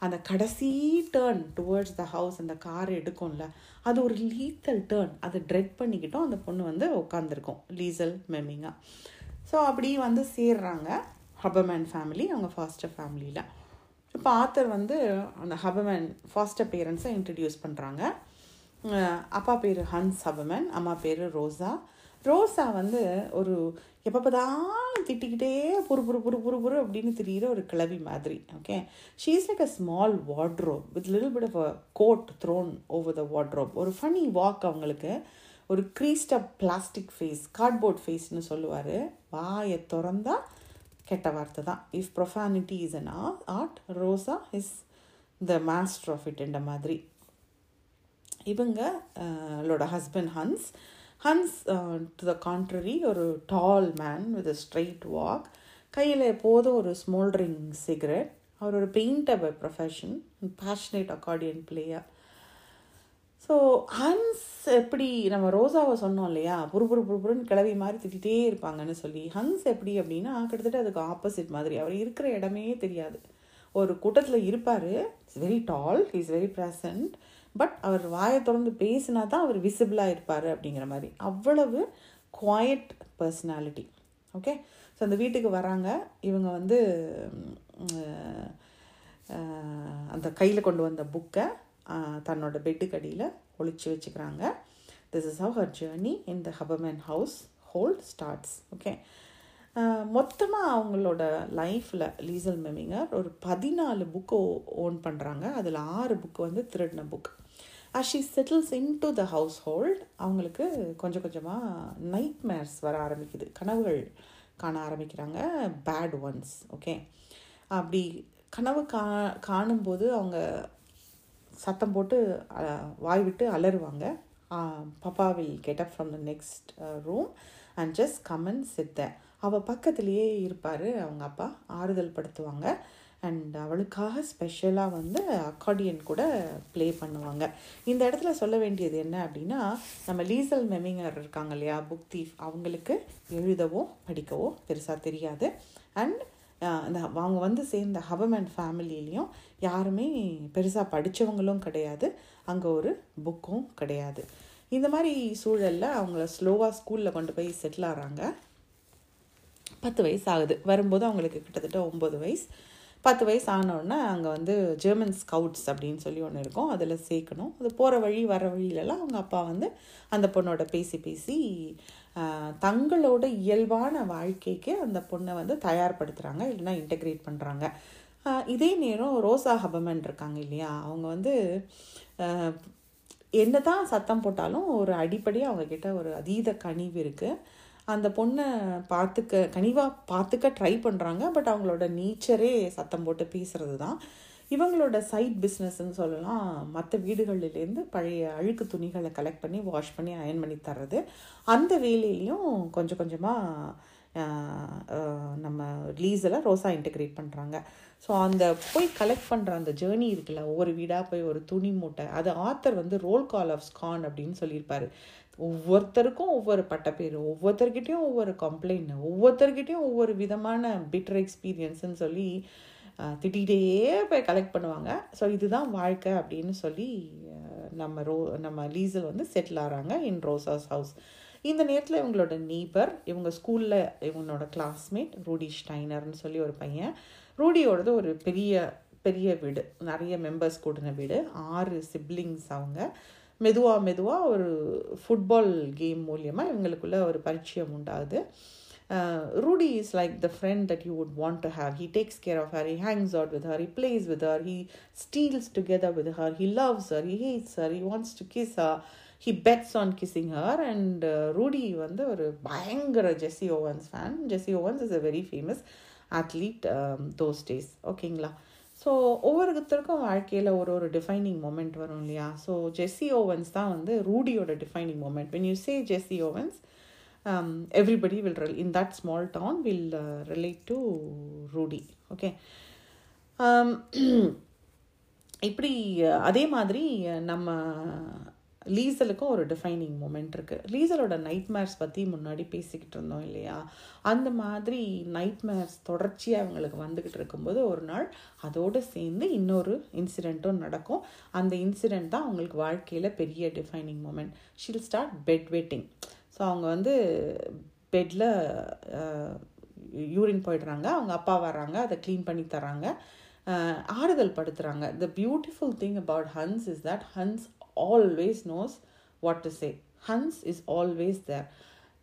அந்த 0.03 0.17
கடைசி 0.29 0.69
டேர்ன் 1.15 1.43
டுவர்ட்ஸ் 1.57 1.97
த 2.01 2.05
ஹவுஸ் 2.15 2.41
அந்த 2.43 2.55
கார் 2.67 2.91
எடுக்கும்ல 2.99 3.45
அது 3.83 3.99
ஒரு 4.03 4.17
லீத்தல் 4.33 4.83
டேர்ன் 4.93 5.15
அதை 5.27 5.39
ட்ரெட் 5.51 5.73
பண்ணிக்கிட்டோம். 5.81 6.27
அந்த 6.29 6.39
பொண்ணு 6.47 6.63
வந்து 6.71 6.87
உட்காந்துருக்கும் 7.03 7.61
லீசல் 7.81 8.15
மெமிங்காக 8.35 8.75
ஸோ 9.51 9.57
அப்படி 9.71 9.91
வந்து 10.07 10.23
சேர்றாங்க 10.37 10.89
ஹபமேன் 11.45 11.87
ஃபேமிலி 11.93 12.25
அவங்க 12.35 12.51
ஃபாஸ்டர் 12.55 12.95
ஃபேமிலியில் 12.97 13.45
இப்போ 14.15 14.31
ஆத்தர் 14.43 14.69
வந்து 14.69 14.97
அந்த 15.43 15.55
ஹபமேன் 15.65 16.07
ஃபாஸ்டர் 16.33 16.71
பேரண்ட்ஸை 16.75 17.11
இன்ட்ரடியூஸ் 17.19 17.63
பண்ணுறாங்க 17.63 18.03
அப்பா 19.29 19.55
பேர் 19.57 19.81
ஹன்ஸ் 19.93 20.21
ஹபமேன் 20.25 20.67
அம்மா 20.71 20.93
பேர் 20.95 21.23
ரோசா. 21.37 21.71
ரோசா 22.25 22.73
வந்து 22.73 23.01
ஒரு 23.31 23.55
எப்போ 24.03 24.21
பார்த்தாலும் 24.21 25.07
திட்டிக்கிட்டே 25.09 25.51
புரு 25.89 26.03
புரு 26.07 26.19
புரு 26.25 26.39
புரு 26.45 26.59
புரு 26.65 26.77
அப்படின்னு 26.83 27.13
தெரிகிற 27.13 27.49
ஒரு 27.49 27.67
கிளவி 27.67 27.99
மாதிரி 27.99 28.45
okay 28.57 28.77
she 29.23 29.33
is 29.39 29.49
like 29.51 29.65
a 29.67 29.69
small 29.77 30.15
wardrobe 30.31 30.87
with 30.95 31.11
little 31.15 31.35
bit 31.37 31.49
of 31.49 31.59
a 31.65 31.69
coat 31.93 32.31
thrown 32.45 32.71
over 32.87 33.19
the 33.21 33.25
wardrobe 33.35 33.75
ஒரு 33.75 33.93
ஃபனி 33.99 34.25
வாக் 34.39 34.67
அவங்களுக்கு. 34.71 35.13
ஒரு 35.67 35.83
creased 36.01 36.35
up 36.39 36.49
plastic 36.63 37.13
face 37.17 37.43
cardboard 37.59 38.03
ஃபேஸ்னு 38.05 38.43
சொல்லுவார். 38.51 38.95
வாயை 39.31 39.79
திறந்தா 39.93 40.37
கெட்ட 41.05 41.31
வார்த்தை 41.31 41.65
தான். 41.65 41.83
If 41.93 42.13
profanity 42.17 42.79
is 42.87 42.97
an 43.01 43.13
art 43.59 43.79
Rosa 44.01 44.37
is 44.61 44.73
the 45.41 45.59
master 45.71 46.15
of 46.15 46.27
it 46.27 46.45
என்ற 46.47 46.61
மாதிரி. 46.71 46.97
இவங்க 48.53 48.81
அவளோட 49.25 49.87
husband 49.95 50.33
Hans 50.39 50.67
Hans 51.23 51.57
to 52.19 52.25
the 52.31 52.35
contrary 52.47 52.97
ஒரு 53.11 53.25
tall 53.55 53.89
man 54.03 54.27
with 54.37 54.51
straight 54.65 55.07
walk 55.17 55.47
கையில் 55.95 56.25
எப்போதும் 56.35 56.79
ஒரு 56.81 56.93
ஸ்மோல்ட்ரிங் 57.03 57.61
சிகரெட் 57.87 58.33
அவர் 58.61 58.77
ஒரு 58.81 58.89
painter 58.97 59.43
by 59.43 59.51
profession 59.63 60.15
passionate 60.63 61.13
accordion 61.17 61.63
player 61.71 62.07
so 63.45 63.57
Hans 63.99 64.47
எப்படி 64.79 65.07
நம்ம 65.35 65.51
ரோசாவை 65.57 65.93
சொன்னோம் 66.03 66.29
இல்லையா? 66.31 66.57
புரு 66.73 66.85
புரு 66.91 67.03
புரு 67.23 67.35
கிளவி 67.51 67.73
மாதிரி 67.83 67.99
திட்டிகிட்டே 68.03 68.35
இருப்பாங்கன்னு 68.49 68.97
சொல்லி 69.03 69.23
ஹன்ஸ் 69.37 69.65
எப்படி 69.73 69.93
அப்படின்னா 70.01 70.33
கிட்டத்தட்ட 70.51 70.83
அதுக்கு 70.83 71.01
ஆப்போசிட் 71.13 71.55
மாதிரி. 71.57 71.75
அவர் 71.83 71.95
இருக்கிற 72.03 72.27
இடமே 72.39 72.65
தெரியாது. 72.85 73.19
ஒரு 73.75 73.93
கூட்டத்தில் 74.05 74.47
இருப்பார். 74.51 74.89
It's 75.23 75.41
very 75.45 75.59
tall 75.73 76.03
is 76.21 76.33
very 76.37 76.51
present 76.59 77.15
but 77.55 77.75
அவர் 77.89 78.05
வாயை 78.17 78.41
தொடர்ந்து 78.49 78.73
பேசினா 78.85 79.23
தான் 79.33 79.45
அவர் 79.47 79.59
விசிபிளாக 79.67 80.15
இருப்பார் 80.15 80.47
அப்படிங்கிற 80.55 80.87
மாதிரி. 80.93 81.09
அவ்வளவு 81.29 81.81
குவாய்ட் 82.41 82.91
பர்சனாலிட்டி 83.21 83.85
ஓகே 84.35 84.55
ஸோ 84.97 85.03
அந்த 85.07 85.17
வீட்டுக்கு 85.23 85.51
வராங்க. 85.59 85.89
இவங்க 86.29 86.49
வந்து 86.59 86.79
அந்த 90.15 90.29
கையில் 90.41 90.67
கொண்டு 90.67 90.83
வந்த 90.89 91.03
புக்கை 91.15 91.47
தன்னோட 92.29 92.57
பெட்டுக்கடியில் 92.67 93.27
ஒழிச்சு 93.61 93.87
வச்சுக்கிறாங்க. 93.93 94.43
This 95.13 95.29
is 95.31 95.41
how 95.45 95.57
her 95.59 95.73
journey 95.81 96.15
in 96.33 96.43
the 96.49 96.53
Hubermann 96.61 97.01
household 97.73 98.03
starts 98.13 98.55
okay 98.75 98.93
மொத்தமாக 100.17 100.69
அவங்களோட 100.77 101.23
லைஃப்பில் 101.59 102.05
லீசல் 102.29 102.61
மெமிங்கர் 102.67 103.11
ஒரு 103.19 103.31
பதினாலு 103.47 104.05
புக்கு 104.15 104.39
ஓன் 104.85 104.97
பண்ணுறாங்க 105.07 105.45
அதில் 105.61 105.79
ஆறு 105.99 106.15
புக்கு 106.23 106.41
வந்து 106.47 106.63
திருடின 106.73 107.05
book 107.13 107.31
as 107.99 108.09
she 108.13 108.21
settles 108.35 108.73
into 109.03 109.09
the 109.19 109.23
household 109.67 110.01
அவங்களுக்கு 110.25 110.65
கொஞ்சம் 111.03 111.25
கொஞ்சமாக 111.27 111.69
நைட் 112.15 112.41
மேர்ஸ் 112.51 112.77
வர 112.87 112.95
ஆரம்பிக்குது. 113.07 113.47
கனவுகள் 113.59 114.01
காண 114.63 114.75
ஆரம்பிக்கிறாங்க. 114.87 115.39
பேட் 115.89 116.17
ஒன்ஸ் 116.29 116.55
ஓகே 116.77 116.95
அப்படி 117.79 118.03
கனவு 118.57 118.83
கா 118.95 119.05
காணும்போது 119.49 120.07
அவங்க 120.19 120.39
சத்தம் 121.65 121.95
போட்டு 121.97 122.19
வாய் 123.07 123.25
விட்டு 123.27 123.45
அலறுவாங்க. 123.57 124.05
Papa 125.05 125.29
will 125.39 125.57
get 125.67 125.83
up 125.85 125.95
from 125.95 126.13
the 126.17 126.19
next 126.31 126.71
room 127.07 127.31
and 127.81 127.93
just 128.01 128.21
come on 128.31 128.63
சித்த 128.75 129.09
அவள் 129.47 129.69
பக்கத்துலேயே 129.71 130.29
இருப்பார். 130.47 130.89
அவங்க 131.05 131.25
அப்பா 131.31 131.49
ஆறுதல் 131.81 132.17
படுத்துவாங்க. 132.17 132.67
அண்ட் 133.27 133.55
அவளுக்காக 133.63 134.23
ஸ்பெஷலாக 134.31 134.95
வந்து 134.97 135.21
அக்கார்டியன் 135.51 136.01
கூட 136.11 136.23
ப்ளே 136.75 136.87
பண்ணுவாங்க. 137.01 137.45
இந்த 137.91 138.03
இடத்துல 138.09 138.33
சொல்ல 138.41 138.57
வேண்டியது 138.65 138.97
என்ன 139.05 139.17
அப்படின்னா 139.27 139.61
நம்ம 140.09 140.23
லீசல் 140.33 140.67
மெமிங்கர் 140.75 141.19
இருக்காங்க 141.23 141.53
இல்லையா 141.57 141.79
புக் 141.91 142.09
தீஃப் 142.15 142.35
அவங்களுக்கு 142.47 142.97
எழுதவோ 143.39 143.83
படிக்கவோ 144.09 144.49
பெருசாக 144.69 144.99
தெரியாது. 145.07 145.49
அண்ட் 146.03 146.21
இந்த 146.89 147.01
அவங்க 147.23 147.39
வந்து 147.47 147.63
சேர்ந்த 147.73 148.01
ஹவமேன் 148.11 148.49
ஃபேமிலியிலையும் 148.55 149.29
யாருமே 149.67 150.07
பெருசாக 150.55 150.93
படித்தவங்களும் 150.95 151.65
கிடையாது. 151.67 152.07
அங்கே 152.53 152.69
ஒரு 152.79 152.93
புக்கும் 153.27 153.67
கிடையாது. 153.81 154.23
இந்த 154.77 154.87
மாதிரி 154.95 155.13
சூழலில் 155.43 155.95
அவங்கள 155.99 156.25
ஸ்லோவாக 156.37 156.77
ஸ்கூலில் 156.79 157.17
கொண்டு 157.17 157.33
போய் 157.37 157.51
செட்டில் 157.61 157.89
ஆகிறாங்க 157.91 158.23
பத்து 159.83 160.01
வயசு 160.07 160.27
ஆகுது 160.35 160.55
வரும்போது 160.71 161.05
அவங்களுக்கு 161.09 161.41
கிட்டத்தட்ட 161.45 161.79
ஒம்பது 161.91 162.17
வயசு. 162.25 162.47
பத்து 163.05 163.25
வயசு 163.29 163.47
ஆனோடனே 163.57 163.97
அங்கே 164.13 164.29
வந்து 164.37 164.55
ஜெர்மன் 164.85 165.15
ஸ்கவுட்ஸ் 165.21 165.67
அப்படின்னு 165.73 166.01
சொல்லி 166.05 166.21
ஒன்று 166.27 166.43
இருக்கும். 166.45 166.71
அதில் 166.75 166.95
சேர்க்கணும். 167.11 167.53
அது 167.61 167.71
போகிற 167.81 167.99
வழி 168.05 168.23
வர 168.33 168.45
வழியிலலாம் 168.55 169.03
அவங்க 169.03 169.19
அப்பா 169.25 169.41
வந்து 169.51 169.69
அந்த 170.17 170.27
பொண்ணோட 170.37 170.65
பேசி 170.75 170.99
பேசி 171.07 171.37
தங்களோட 172.65 173.25
இயல்பான 173.43 174.03
வாழ்க்கைக்கு 174.15 174.73
அந்த 174.87 175.01
பொண்ணை 175.11 175.33
வந்து 175.41 175.55
தயார்படுத்துகிறாங்க 175.67 176.45
இல்லைன்னா 176.53 176.75
இன்டெகிரேட் 176.81 177.27
பண்ணுறாங்க 177.29 177.67
இதே 178.55 178.71
நேரம் 178.85 179.15
ரோசா 179.27 179.53
ஹபமன் 179.65 180.03
இருக்காங்க 180.07 180.39
இல்லையா? 180.47 180.71
அவங்க 180.87 181.07
வந்து 181.15 181.35
என்ன 183.43 183.57
தான் 183.69 183.89
சத்தம் 183.93 184.23
போட்டாலும் 184.25 184.67
ஒரு 184.81 184.93
அடிப்படையாக 185.03 185.51
அவங்கக்கிட்ட 185.51 185.89
ஒரு 186.01 186.11
அதீத 186.21 186.51
கனிவு 186.65 186.99
இருக்குது 187.05 187.41
அந்த 187.95 188.09
பொண்ணை 188.19 188.47
பார்த்துக்க 188.93 189.43
கனிவாக 189.57 189.99
பார்த்துக்க 190.13 190.47
ட்ரை 190.59 190.73
பண்ணுறாங்க 190.87 191.25
பட் 191.37 191.51
அவங்களோட 191.53 191.85
நேச்சரே 191.99 192.55
சத்தம் 192.79 193.07
போட்டு 193.09 193.27
பேசுகிறது 193.35 193.77
தான் 193.85 193.99
இவங்களோட 194.55 194.97
சைட் 195.11 195.37
பிஸ்னஸ்ன்னு 195.45 195.95
சொல்லலாம். 196.01 196.47
மற்ற 196.77 196.99
வீடுகளிலேருந்து 197.07 197.83
பழைய 197.95 198.31
அழுக்கு 198.39 198.65
துணிகளை 198.75 199.11
கலெக்ட் 199.19 199.43
பண்ணி 199.45 199.59
வாஷ் 199.69 199.97
பண்ணி 199.97 200.13
அயன் 200.23 200.43
பண்ணி 200.43 200.57
தர்றது. 200.69 200.99
அந்த 201.55 201.73
வேலையிலையும் 201.87 202.49
கொஞ்சம் 202.77 203.01
கொஞ்சமாக 203.03 203.75
நம்ம 205.45 205.63
லீஸில் 206.03 206.43
ரோசா 206.47 206.69
இன்டெகிரேட் 206.77 207.19
பண்ணுறாங்க 207.19 207.57
ஸோ 208.05 208.11
அந்த 208.27 208.45
போய் 208.73 208.89
கலெக்ட் 208.99 209.29
பண்ணுற 209.31 209.53
அந்த 209.61 209.73
ஜேர்னி 209.81 210.09
இருக்குல்ல 210.15 210.43
ஒவ்வொரு 210.51 210.73
வீடாக 210.79 211.05
போய் 211.11 211.23
ஒரு 211.31 211.41
துணி 211.51 211.71
மூட்டை 211.81 212.05
அது 212.19 212.31
ஆத்தர் 212.49 212.81
வந்து 212.81 212.97
ரோல் 213.07 213.27
கால் 213.33 213.53
ஆஃப் 213.55 213.67
ஸ்கான் 213.69 214.05
அப்படின்னு 214.09 214.37
சொல்லியிருப்பார். 214.43 214.87
ஒவ்வொருத்தருக்கும் 215.47 216.33
ஒவ்வொரு 216.37 216.63
பட்டப்பேர் 216.71 217.17
ஒவ்வொருத்தர்கிட்டையும் 217.31 218.07
ஒவ்வொரு 218.09 218.33
கம்ப்ளைண்ட் 218.45 218.93
ஒவ்வொருத்தர்கிட்டையும் 219.11 219.87
ஒவ்வொரு 219.89 220.15
விதமான 220.23 220.73
பிட்டர் 220.95 221.21
எக்ஸ்பீரியன்ஸுன்னு 221.25 221.99
சொல்லி 222.05 222.29
திட்டிகிட்டே 223.23 223.59
போய் 224.11 224.27
கலெக்ட் 224.29 224.55
பண்ணுவாங்க. 224.55 224.91
ஸோ 225.19 225.25
இதுதான் 225.37 225.69
வாழ்க்கை 225.71 226.13
அப்படின்னு 226.21 226.55
சொல்லி 226.65 226.89
நம்ம 227.81 228.03
ரோ 228.09 228.17
நம்ம 228.47 228.65
லீசல் 228.77 229.09
வந்து 229.11 229.25
செட்டில் 229.33 229.61
ஆகிறாங்க 229.65 229.95
இன் 230.09 230.21
ரோசாஸ் 230.29 230.67
ஹவுஸ் 230.73 230.93
இந்த 231.49 231.63
நேரத்தில் 231.69 232.01
இவங்களோட 232.01 232.37
நெய்பர் 232.53 232.93
இவங்க 233.11 233.29
ஸ்கூலில் 233.37 233.79
இவங்களோட 234.09 234.47
கிளாஸ்மேட் 234.57 235.13
ரூடி 235.29 235.49
ஸ்டைனர்னு 235.59 236.19
சொல்லி 236.23 236.41
ஒரு 236.47 236.55
பையன். 236.63 236.93
ரூடியோடது 237.39 237.91
ஒரு 238.01 238.13
பெரிய 238.27 238.63
பெரிய 239.07 239.35
வீடு. 239.43 239.63
நிறைய 239.91 240.15
மெம்பர்ஸ் 240.25 240.59
கூடின 240.65 240.95
வீடு. 240.95 241.19
ஆறு 241.33 241.79
சிப்ளிங்ஸ் 241.93 242.49
அவங்க. 242.57 242.79
மெதுவாக 243.41 243.81
மெதுவாக 243.89 244.31
ஒரு 244.33 244.49
ஃபுட்பால் 245.03 245.53
கேம் 245.81 246.01
மூலியமாக 246.11 246.51
இவங்களுக்குள்ள 246.53 246.99
ஒரு 247.11 247.19
பரிச்சயம் 247.27 247.75
உண்டாகுது. 247.79 248.21
Rudy 249.45 249.69
is 249.81 249.93
like 249.99 250.15
the 250.25 250.29
friend 250.37 250.65
that 250.71 250.85
you 250.89 250.93
would 251.01 251.17
want 251.23 251.41
to 251.47 251.51
have 251.59 251.75
he 251.81 251.87
takes 251.97 252.21
care 252.27 252.39
of 252.43 252.55
her 252.57 252.69
he 252.73 252.77
hangs 252.87 253.15
out 253.19 253.35
with 253.37 253.49
her 253.51 253.63
he 253.65 253.69
plays 253.79 254.07
with 254.13 254.25
her 254.31 254.45
he 254.51 254.57
steals 255.03 255.51
together 255.59 255.95
with 255.99 256.11
her 256.21 256.37
he 256.41 256.49
loves 256.61 256.89
her 256.97 257.09
he 257.13 257.19
hates 257.27 257.55
her 257.61 257.75
he 257.77 257.83
wants 257.91 258.15
to 258.21 258.27
kiss 258.37 258.55
her 258.63 258.81
he 259.27 259.33
bets 259.47 259.75
on 259.83 259.93
kissing 260.01 260.33
her 260.39 260.63
and 260.71 261.05
Rudy 261.39 261.65
வந்து 261.85 262.03
ஒரு 262.15 262.27
பயங்கர 262.49 263.11
Jesse 263.25 263.49
Owens 263.59 263.89
fan 263.93 264.17
Jesse 264.33 264.55
Owens 264.61 264.85
is 264.87 264.97
a 265.01 265.03
very 265.09 265.23
famous 265.31 265.63
athlete 266.21 266.67
those 267.23 267.43
days 267.51 267.71
ஓகேங்களா 267.85 268.33
so 268.85 268.91
ஒவ்வொருத்தருக்கும் 269.23 270.01
வாழ்க்கையில் 270.01 270.49
ஒரு 270.51 270.73
ஒரு 270.73 270.91
defining 270.91 271.41
moment 271.43 271.77
வரும் 271.77 272.01
இல்லையா? 272.01 272.35
ஸோ 272.47 272.71
ஜெஸ்ஸி 272.79 273.13
ஓவன்ஸ் 273.13 273.53
தான் 273.53 273.71
வந்து 273.71 274.03
ரூடியோட 274.03 274.53
defining 274.57 275.01
moment 275.03 275.31
when 275.31 275.45
you 275.45 275.55
say 275.55 275.83
Jesse 275.83 276.23
Owens 276.23 276.59
everybody 277.71 278.21
will 278.21 278.57
in 278.57 278.75
that 278.75 278.91
small 278.91 279.29
town 279.31 279.63
will 279.63 279.95
relate 280.29 280.65
to 280.65 280.79
Rudy 281.53 281.83
okay 282.13 282.31
இப்படி 285.43 286.03
அதே 286.03 286.47
மாதிரி 286.47 286.85
நம்ம 287.21 287.49
லீசலுக்கும் 288.77 289.33
ஒரு 289.35 289.45
டிஃபைனிங் 289.53 289.97
மூமெண்ட் 290.03 290.35
இருக்குது 290.37 290.71
லீசலோட 290.75 291.17
நைட் 291.27 291.51
மேர்ஸ் 291.55 291.77
பற்றி 291.83 292.03
முன்னாடி 292.15 292.45
பேசிக்கிட்டு 292.55 292.97
இருந்தோம் 292.99 293.25
இல்லையா? 293.27 293.57
அந்த 294.11 294.29
மாதிரி 294.41 294.81
நைட் 295.17 295.45
மேர்ஸ் 295.49 295.77
தொடர்ச்சியாக 295.89 296.45
அவங்களுக்கு 296.45 296.79
வந்துக்கிட்டு 296.85 297.19
இருக்கும்போது 297.21 297.61
ஒரு 297.73 297.85
நாள் 297.91 298.07
அதோடு 298.49 298.81
சேர்ந்து 298.95 299.29
இன்னொரு 299.39 299.75
இன்சிடெண்ட்டும் 300.01 300.63
நடக்கும். 300.65 301.03
அந்த 301.41 301.55
இன்சிடெண்ட் 301.67 302.13
தான் 302.15 302.27
அவங்களுக்கு 302.27 302.59
வாழ்க்கையில் 302.67 303.17
பெரிய 303.21 303.51
defining 303.59 304.03
moment 304.07 304.35
she'll 304.63 304.85
start 304.89 305.15
bed 305.29 305.51
wetting 305.57 305.87
so 306.37 306.43
அவங்க 306.49 306.67
வந்து 306.75 306.95
பெட்டில் 307.95 308.29
யூரின் 310.15 310.45
போயிடுறாங்க. 310.47 310.87
அவங்க 310.97 311.13
அப்பா 311.21 311.35
வராங்க 311.47 311.77
அதை 311.87 311.97
க்ளீன் 312.05 312.27
பண்ணி 312.27 312.45
தராங்க 312.55 312.87
ஆறுதல் 314.01 314.37
படுத்துகிறாங்க 314.39 314.87
the 315.03 315.07
beautiful 315.19 315.73
thing 315.83 315.97
about 316.03 316.29
Hans 316.35 316.67
is 316.73 316.83
that 316.89 317.07
Hans 317.15 317.45
always 317.87 318.43
knows 318.47 318.77
what 319.23 319.43
to 319.43 319.53
say 319.59 319.69
Hans 320.09 320.39
is 320.45 320.63
always 320.69 321.21
there 321.25 321.47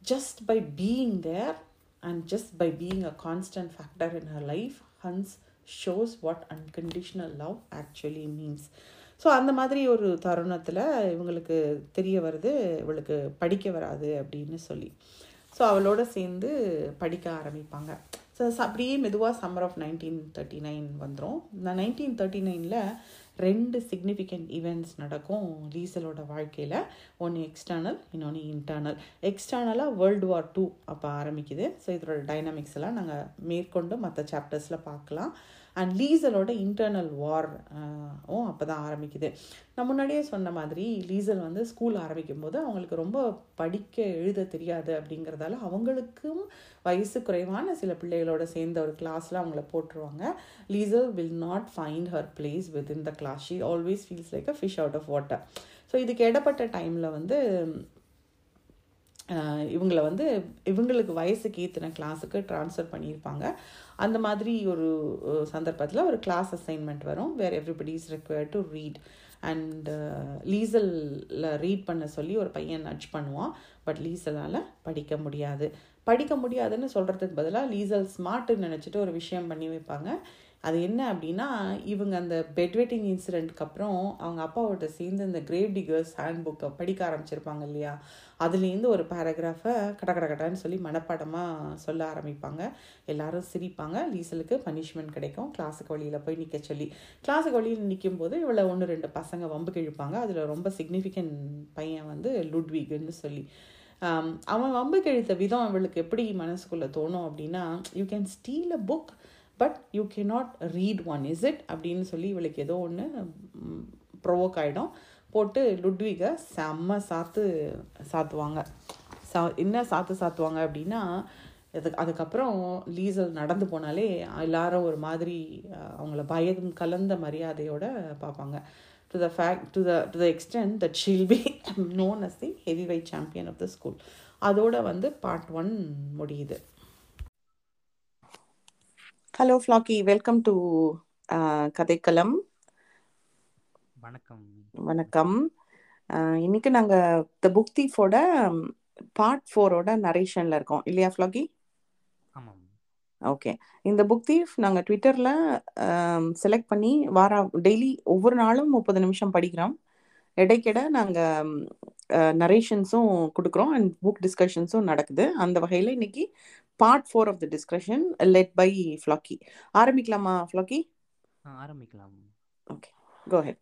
just 0.01 0.41
by 0.45 0.57
being 0.77 1.15
there 1.21 1.55
and 2.03 2.21
just 2.33 2.53
by 2.57 2.69
being 2.79 3.01
a 3.03 3.15
constant 3.23 3.71
factor 3.75 4.13
in 4.15 4.29
her 4.35 4.47
life 4.47 4.77
Hans 5.03 5.33
shows 5.75 6.13
what 6.21 6.43
unconditional 6.51 7.33
love 7.35 7.57
actually 7.73 8.27
means 8.35 8.65
so 9.21 9.27
அந்த 9.29 9.51
மாதிரி 9.53 9.81
ஒரு 9.87 10.07
தருணத்தில் 10.19 10.81
இவங்களுக்கு 11.11 11.57
தெரிய 11.91 12.15
வருது 12.21 12.51
இவளுக்கு 12.81 13.17
படிக்க 13.39 13.71
வராது 13.71 14.09
அப்படின்னு 14.21 14.59
சொல்லி 14.65 14.89
ஸோ 15.57 15.61
அவளோட 15.63 16.01
சேர்ந்து 16.09 16.49
படிக்க 16.97 17.25
ஆரம்பிப்பாங்க 17.31 17.91
ஸோ 18.37 18.43
அப்படியே 18.59 18.93
மெதுவாக 18.97 19.33
summer 19.41 19.63
of 19.63 19.77
nineteen 19.77 20.19
thirty 20.35 20.59
nine 20.61 20.87
வந்துடும் 20.99 21.37
இந்த 21.53 21.73
நைன்டீன் 21.73 22.17
தேர்ட்டி 22.19 22.41
நைனில் 22.41 22.79
ரெண்டு 23.37 23.77
சிக்னிஃபிகண்ட் 23.89 24.47
ஈவெண்ட்ஸ் 24.57 24.93
நடக்கும் 25.01 25.45
லீசலோட 25.73 26.21
வாழ்க்கையில். 26.33 26.77
ஒன்று 27.17 27.41
எக்ஸ்டர்னல் 27.47 27.99
இன்னொன்று 28.15 28.41
இன்டர்னல் 28.53 28.97
எக்ஸ்டர்னலாக 29.29 29.95
வேர்ல்டு 30.01 30.27
வார் 30.31 30.51
டூ 30.55 30.63
அப்போ 30.93 31.09
ஆரம்பிக்குது. 31.21 31.67
ஸோ 31.83 31.89
இதோட 31.97 32.17
டைனாமிக்ஸ் 32.31 32.77
எல்லாம் 32.79 32.97
நாங்கள் 32.99 33.27
மேற்கொண்டு 33.51 33.97
மற்ற 34.05 34.23
சாப்டர்ஸில் 34.33 34.85
பார்க்கலாம். 34.89 35.33
அண்ட் 35.79 35.93
லீசலோட 36.01 36.51
இன்டர்னல் 36.65 37.09
வார் 37.21 37.47
அப்போ 38.51 38.65
தான் 38.69 38.83
ஆரம்பிக்குது. 38.87 39.29
நான் 39.75 39.89
முன்னாடியே 39.89 40.21
சொன்ன 40.31 40.51
மாதிரி 40.57 40.85
லீசல் 41.09 41.41
வந்து 41.45 41.61
ஸ்கூல் 41.71 41.95
ஆரம்பிக்கும் 42.03 42.43
போது 42.45 42.57
அவங்களுக்கு 42.63 43.01
ரொம்ப 43.01 43.19
படிக்க 43.61 43.97
எழுத 44.19 44.45
தெரியாது 44.55 44.91
அப்படிங்கிறதால 44.99 45.59
அவங்களுக்கும் 45.69 46.41
வயசு 46.87 47.19
குறைவான 47.29 47.75
சில 47.81 47.93
பிள்ளைகளோட 48.03 48.45
சேர்ந்த 48.55 48.79
ஒரு 48.85 48.93
கிளாஸில் 49.01 49.41
அவங்கள 49.41 49.63
போட்டுருவாங்க. 49.73 50.23
Liesel 50.75 51.09
will 51.17 51.37
not 51.47 51.67
find 51.75 52.11
her 52.15 52.29
place 52.39 52.69
within 52.95 53.05
the 53.09 53.13
class 53.21 53.47
she 53.49 53.57
always 53.71 54.05
feels 54.09 54.31
like 54.35 54.51
a 54.53 54.57
fish 54.61 54.79
out 54.83 54.97
of 55.01 55.09
water 55.15 55.43
so 55.91 55.97
இதுக்கு 56.05 56.29
இடப்பட்ட 56.31 56.63
டைமில் 56.77 57.13
வந்து 57.17 57.37
uh, 59.35 59.61
இவங்களை 59.75 60.01
வந்து 60.07 60.25
இவங்களுக்கு 60.71 61.13
வயசுக்கு 61.19 61.61
ஏற்றின 61.65 61.87
கிளாஸுக்கு 61.99 62.39
ட்ரான்ஸ்ஃபர் 62.49 62.91
பண்ணியிருப்பாங்க. 62.91 63.45
அந்த 63.95 64.19
மாதிரி 64.19 64.53
ஒரு 64.67 64.87
சந்தர்ப்பத்தில் 65.51 66.05
ஒரு 66.05 66.19
கிளாஸ் 66.19 66.51
அசைன்மெண்ட் 66.55 67.03
வரும் 67.03 67.35
where 67.35 67.57
everybody 67.59 67.87
is 67.87 68.13
required 68.13 68.53
to 68.55 68.61
read 68.71 68.99
and 69.39 69.89
லீசலில் 70.43 71.57
read 71.57 71.85
பண்ண 71.85 72.07
சொல்லி 72.07 72.37
ஒரு 72.37 72.49
பையன் 72.49 72.81
நட்ச் 72.81 73.07
பண்ணுவான். 73.15 73.51
பட் 73.83 73.97
லீசலால் 73.97 74.61
படிக்க 74.81 75.17
முடியாது. 75.17 75.67
படிக்க 76.03 76.35
முடியாதுன்னு 76.35 76.89
சொல்கிறதுக்கு 76.93 77.35
பதிலாக 77.35 77.73
லீசல் 77.75 78.07
ஸ்மார்ட்டுன்னு 78.17 78.67
நினச்சிட்டு 78.67 78.95
ஒரு 78.95 79.11
விஷயம் 79.11 79.47
பண்ணி 79.47 79.67
வைப்பாங்க. 79.69 80.09
அது 80.67 80.77
என்ன 80.87 81.01
அப்படின்னா 81.13 81.47
இவங்க 81.93 82.13
அந்த 82.21 82.35
பெட் 82.57 82.75
வெட்டிங் 82.79 83.05
இன்சிடெண்ட்க்கு 83.11 83.63
அப்புறம் 83.65 83.97
அவங்க 84.23 84.41
அப்பாவோட 84.45 84.87
சேர்ந்து 84.97 85.27
இந்த 85.29 85.39
கிரேவ் 85.49 85.71
டிகர்ஸ் 85.77 86.13
ஹேண்ட் 86.19 86.41
புக்கை 86.45 86.67
படிக்க 86.79 87.01
ஆரம்பிச்சிருப்பாங்க 87.07 87.63
இல்லையா? 87.69 87.91
அதுலேருந்து 88.45 88.89
ஒரு 88.95 89.03
பேராகிராஃபை 89.11 89.73
கட 89.99 90.09
கட 90.13 90.25
கடன்னு 90.31 90.61
சொல்லி 90.63 90.77
மனப்பாடமாக 90.87 91.75
சொல்ல 91.85 92.01
ஆரம்பிப்பாங்க. 92.13 92.61
எல்லாரும் 93.13 93.45
சிரிப்பாங்க. 93.51 93.97
லீசலுக்கு 94.13 94.57
பனிஷ்மெண்ட் 94.67 95.15
கிடைக்கும். 95.17 95.51
கிளாஸுக்கு 95.57 95.93
வழியில் 95.95 96.23
போய் 96.25 96.39
நிற்க 96.41 96.59
சொல்லி. 96.69 96.87
கிளாஸுக்கு 97.27 97.59
வழியில் 97.59 97.87
நிற்கும் 97.91 98.19
போது 98.23 98.37
இவ்வளோ 98.45 98.65
ஒன்று 98.73 98.91
ரெண்டு 98.93 99.09
பசங்க 99.19 99.45
வம்புக்கு 99.53 99.83
இழுப்பாங்க 99.85 100.17
அதில் 100.23 100.41
ரொம்ப 100.53 100.71
சிக்னிஃபிகண்ட் 100.79 101.35
பையன் 101.79 102.11
வந்து 102.13 102.31
லுட்விகுன்னு 102.53 103.15
சொல்லி. 103.23 103.45
அவன் 104.53 104.73
வம்புக்கு 104.79 105.11
இழுத்த 105.15 105.33
விதம் 105.43 105.67
அவளுக்கு 105.67 106.01
எப்படி 106.03 106.23
மனசுக்குள்ளே 106.43 106.87
தோணும் 106.97 107.27
அப்படின்னா 107.29 107.63
you 107.99 108.05
can 108.13 108.27
steal 108.35 108.73
a 108.79 108.81
book 108.91 109.11
but 109.61 109.77
you 109.97 110.03
can 110.13 110.23
not 110.33 110.51
read 110.77 111.01
one 111.13 111.25
is 111.33 111.45
it 111.49 111.61
அப்படின்னு 111.73 112.05
சொல்லி 112.11 112.29
இவளுக்கு 112.35 112.63
ஏதோ 112.65 112.77
ஒன்று 112.87 113.05
ப்ரொவோக் 114.25 114.59
ஆகிடும் 114.63 114.91
போட்டு 115.33 115.61
லுட்விகை 115.83 116.29
செம்ம 116.55 116.97
சாத்து 117.09 117.43
சாத்துவாங்க. 118.11 118.59
சா 119.31 119.39
என்ன 119.63 119.83
சாத்து 119.91 120.13
சாத்துவாங்க 120.21 120.59
அப்படின்னா 120.67 121.01
அதுக்கு 121.77 121.99
அதுக்கப்புறம் 122.01 122.57
லீசல் 122.97 123.31
நடந்து 123.39 123.65
போனாலே 123.71 124.05
எல்லாரும் 124.45 124.85
ஒரு 124.89 124.97
மாதிரி 125.05 125.37
அவங்கள 125.99 126.23
பயம் 126.33 126.67
கலந்த 126.81 127.15
மரியாதையோட 127.23 127.85
பார்ப்பாங்க. 128.21 128.57
To 129.11 129.19
the 129.23 129.27
fact 129.35 129.65
to 129.75 129.81
the 129.89 129.93
to 130.13 130.17
the 130.23 130.25
extent 130.33 130.75
that 130.83 130.97
she'll 131.01 131.25
be 131.33 131.39
known 132.01 132.21
as 132.27 132.39
the 132.43 132.49
heavy 132.67 132.85
weight 132.91 133.11
champion 133.13 133.49
of 133.51 133.59
the 133.63 133.67
school 133.75 133.97
அதோட 134.49 134.75
வந்து 134.89 135.07
பார்ட் 135.25 135.51
ஒன் 135.61 135.73
முடியுது. 136.21 136.57
ஹலோ 139.35 139.55
ஃப்ளாக்கி 139.63 139.95
வெல்கம் 140.03 140.37
டு 140.41 140.51
கதைக்களம் 141.77 142.33
வணக்கம். 144.03 144.45
வணக்கம். 144.87 145.33
இன்னைக்கு 146.45 146.69
நாங்கள் 146.71 147.23
த 147.43 147.49
புக் 147.55 147.73
தீஃபோட 147.79 148.15
பார்ட் 149.19 149.45
ஃபோரோட 149.51 149.95
நரேஷனில் 150.05 150.55
இருக்கோம். 150.57 150.83
இல்லையா 150.85 151.09
ஃப்ளாக்கி 151.15 151.43
ஆமாம். 152.35 152.63
ஓகே 153.21 153.53
இந்த 153.81 154.03
புக் 154.03 154.27
தீஃப் 154.31 154.53
நாங்கள் 154.65 154.85
ட்விட்டரில் 154.89 155.33
செலக்ட் 156.43 156.71
பண்ணி 156.73 156.93
வார 157.17 157.41
டெய்லி 157.67 157.91
ஒவ்வொரு 158.15 158.37
நாளும் 158.43 158.69
முப்பது 158.69 158.99
நிமிஷம் 158.99 159.33
படிக்கிறோம். 159.33 159.75
இடைக்கிட 160.37 160.79
நாங்கள் 160.89 161.51
நரேஷன்ஸும் 162.41 163.11
கொடுக்குறோம். 163.37 163.71
அண்ட் 163.75 163.91
புக் 164.05 164.19
டிஸ்கஷன்ஸும் 164.25 164.89
நடக்குது. 164.91 165.25
அந்த 165.43 165.57
வகையில் 165.63 165.95
இன்னைக்கு 165.97 166.23
part 166.79 167.07
four 167.09 167.29
of 167.31 167.41
the 167.43 167.47
discussion 167.55 168.05
led 168.35 168.53
by 168.59 168.69
flaky 169.03 169.37
ஆரம்பிக்கலாமா 169.81 170.35
ஃப்ளாக்கி 170.51 170.79
ஆரம்பிக்கலாம். 171.63 172.15
ஓகே 172.67 172.91
கோ 173.27 173.39
ஹெட் 173.47 173.61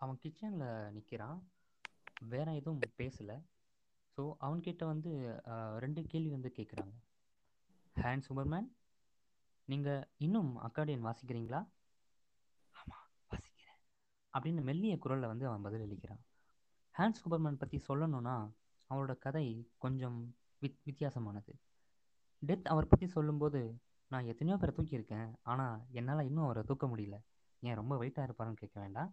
அவன் 0.00 0.18
கிச்சனில் 0.22 0.66
நிற்கிறான் 0.96 1.38
வேற 2.32 2.48
எதுவும் 2.58 2.82
பேசலை. 3.00 3.36
ஸோ 4.18 4.22
அவன்கிட்ட 4.46 4.84
வந்து 4.92 5.10
ரெண்டு 5.84 6.00
கேள்வி 6.12 6.30
வந்து 6.36 6.50
கேட்குறாங்க 6.58 6.94
ஹேண்ட் 7.96 8.26
சூப்பர்மேன் 8.26 8.68
நீங்கள் 9.68 10.06
இன்னும் 10.26 10.52
அக்கார்டியன் 10.66 11.06
வாசிக்கிறீங்களா? 11.06 11.60
ஆமாம் 12.74 13.04
வாசிக்கிறேன். 13.32 13.78
அப்படின்னு 14.34 14.62
மெல்லிய 14.68 14.94
குரலில் 15.04 15.30
வந்து 15.32 15.48
அவன் 15.50 15.66
பதில் 15.66 15.84
அளிக்கிறான் 15.86 16.22
ஹேண்ட் 16.94 17.18
சூப்பர்மேன் 17.20 17.60
பற்றி 17.62 17.80
சொல்லணும்னா 17.88 18.36
அவரோட 18.90 19.18
கதை 19.18 19.46
கொஞ்சம் 19.78 20.18
வித் 20.62 20.78
வித்தியாசமானது. 20.84 21.52
டெத் 22.42 22.68
அவர் 22.72 22.90
பற்றி 22.90 23.06
சொல்லும்போது 23.08 23.60
நான் 24.10 24.28
எத்தனையோ 24.32 24.56
பேரை 24.56 24.72
தூக்கியிருக்கேன். 24.76 25.30
ஆனால் 25.42 25.78
என்னால் 25.90 26.26
இன்னும் 26.28 26.44
அவரை 26.44 26.62
தூக்க 26.62 26.86
முடியல. 26.86 27.16
ஏன் 27.62 27.78
ரொம்ப 27.80 27.94
வெயிட்டாக 27.96 28.26
இருப்பாருன்னு 28.28 28.62
கேட்க 28.62 28.76
வேண்டாம். 28.80 29.10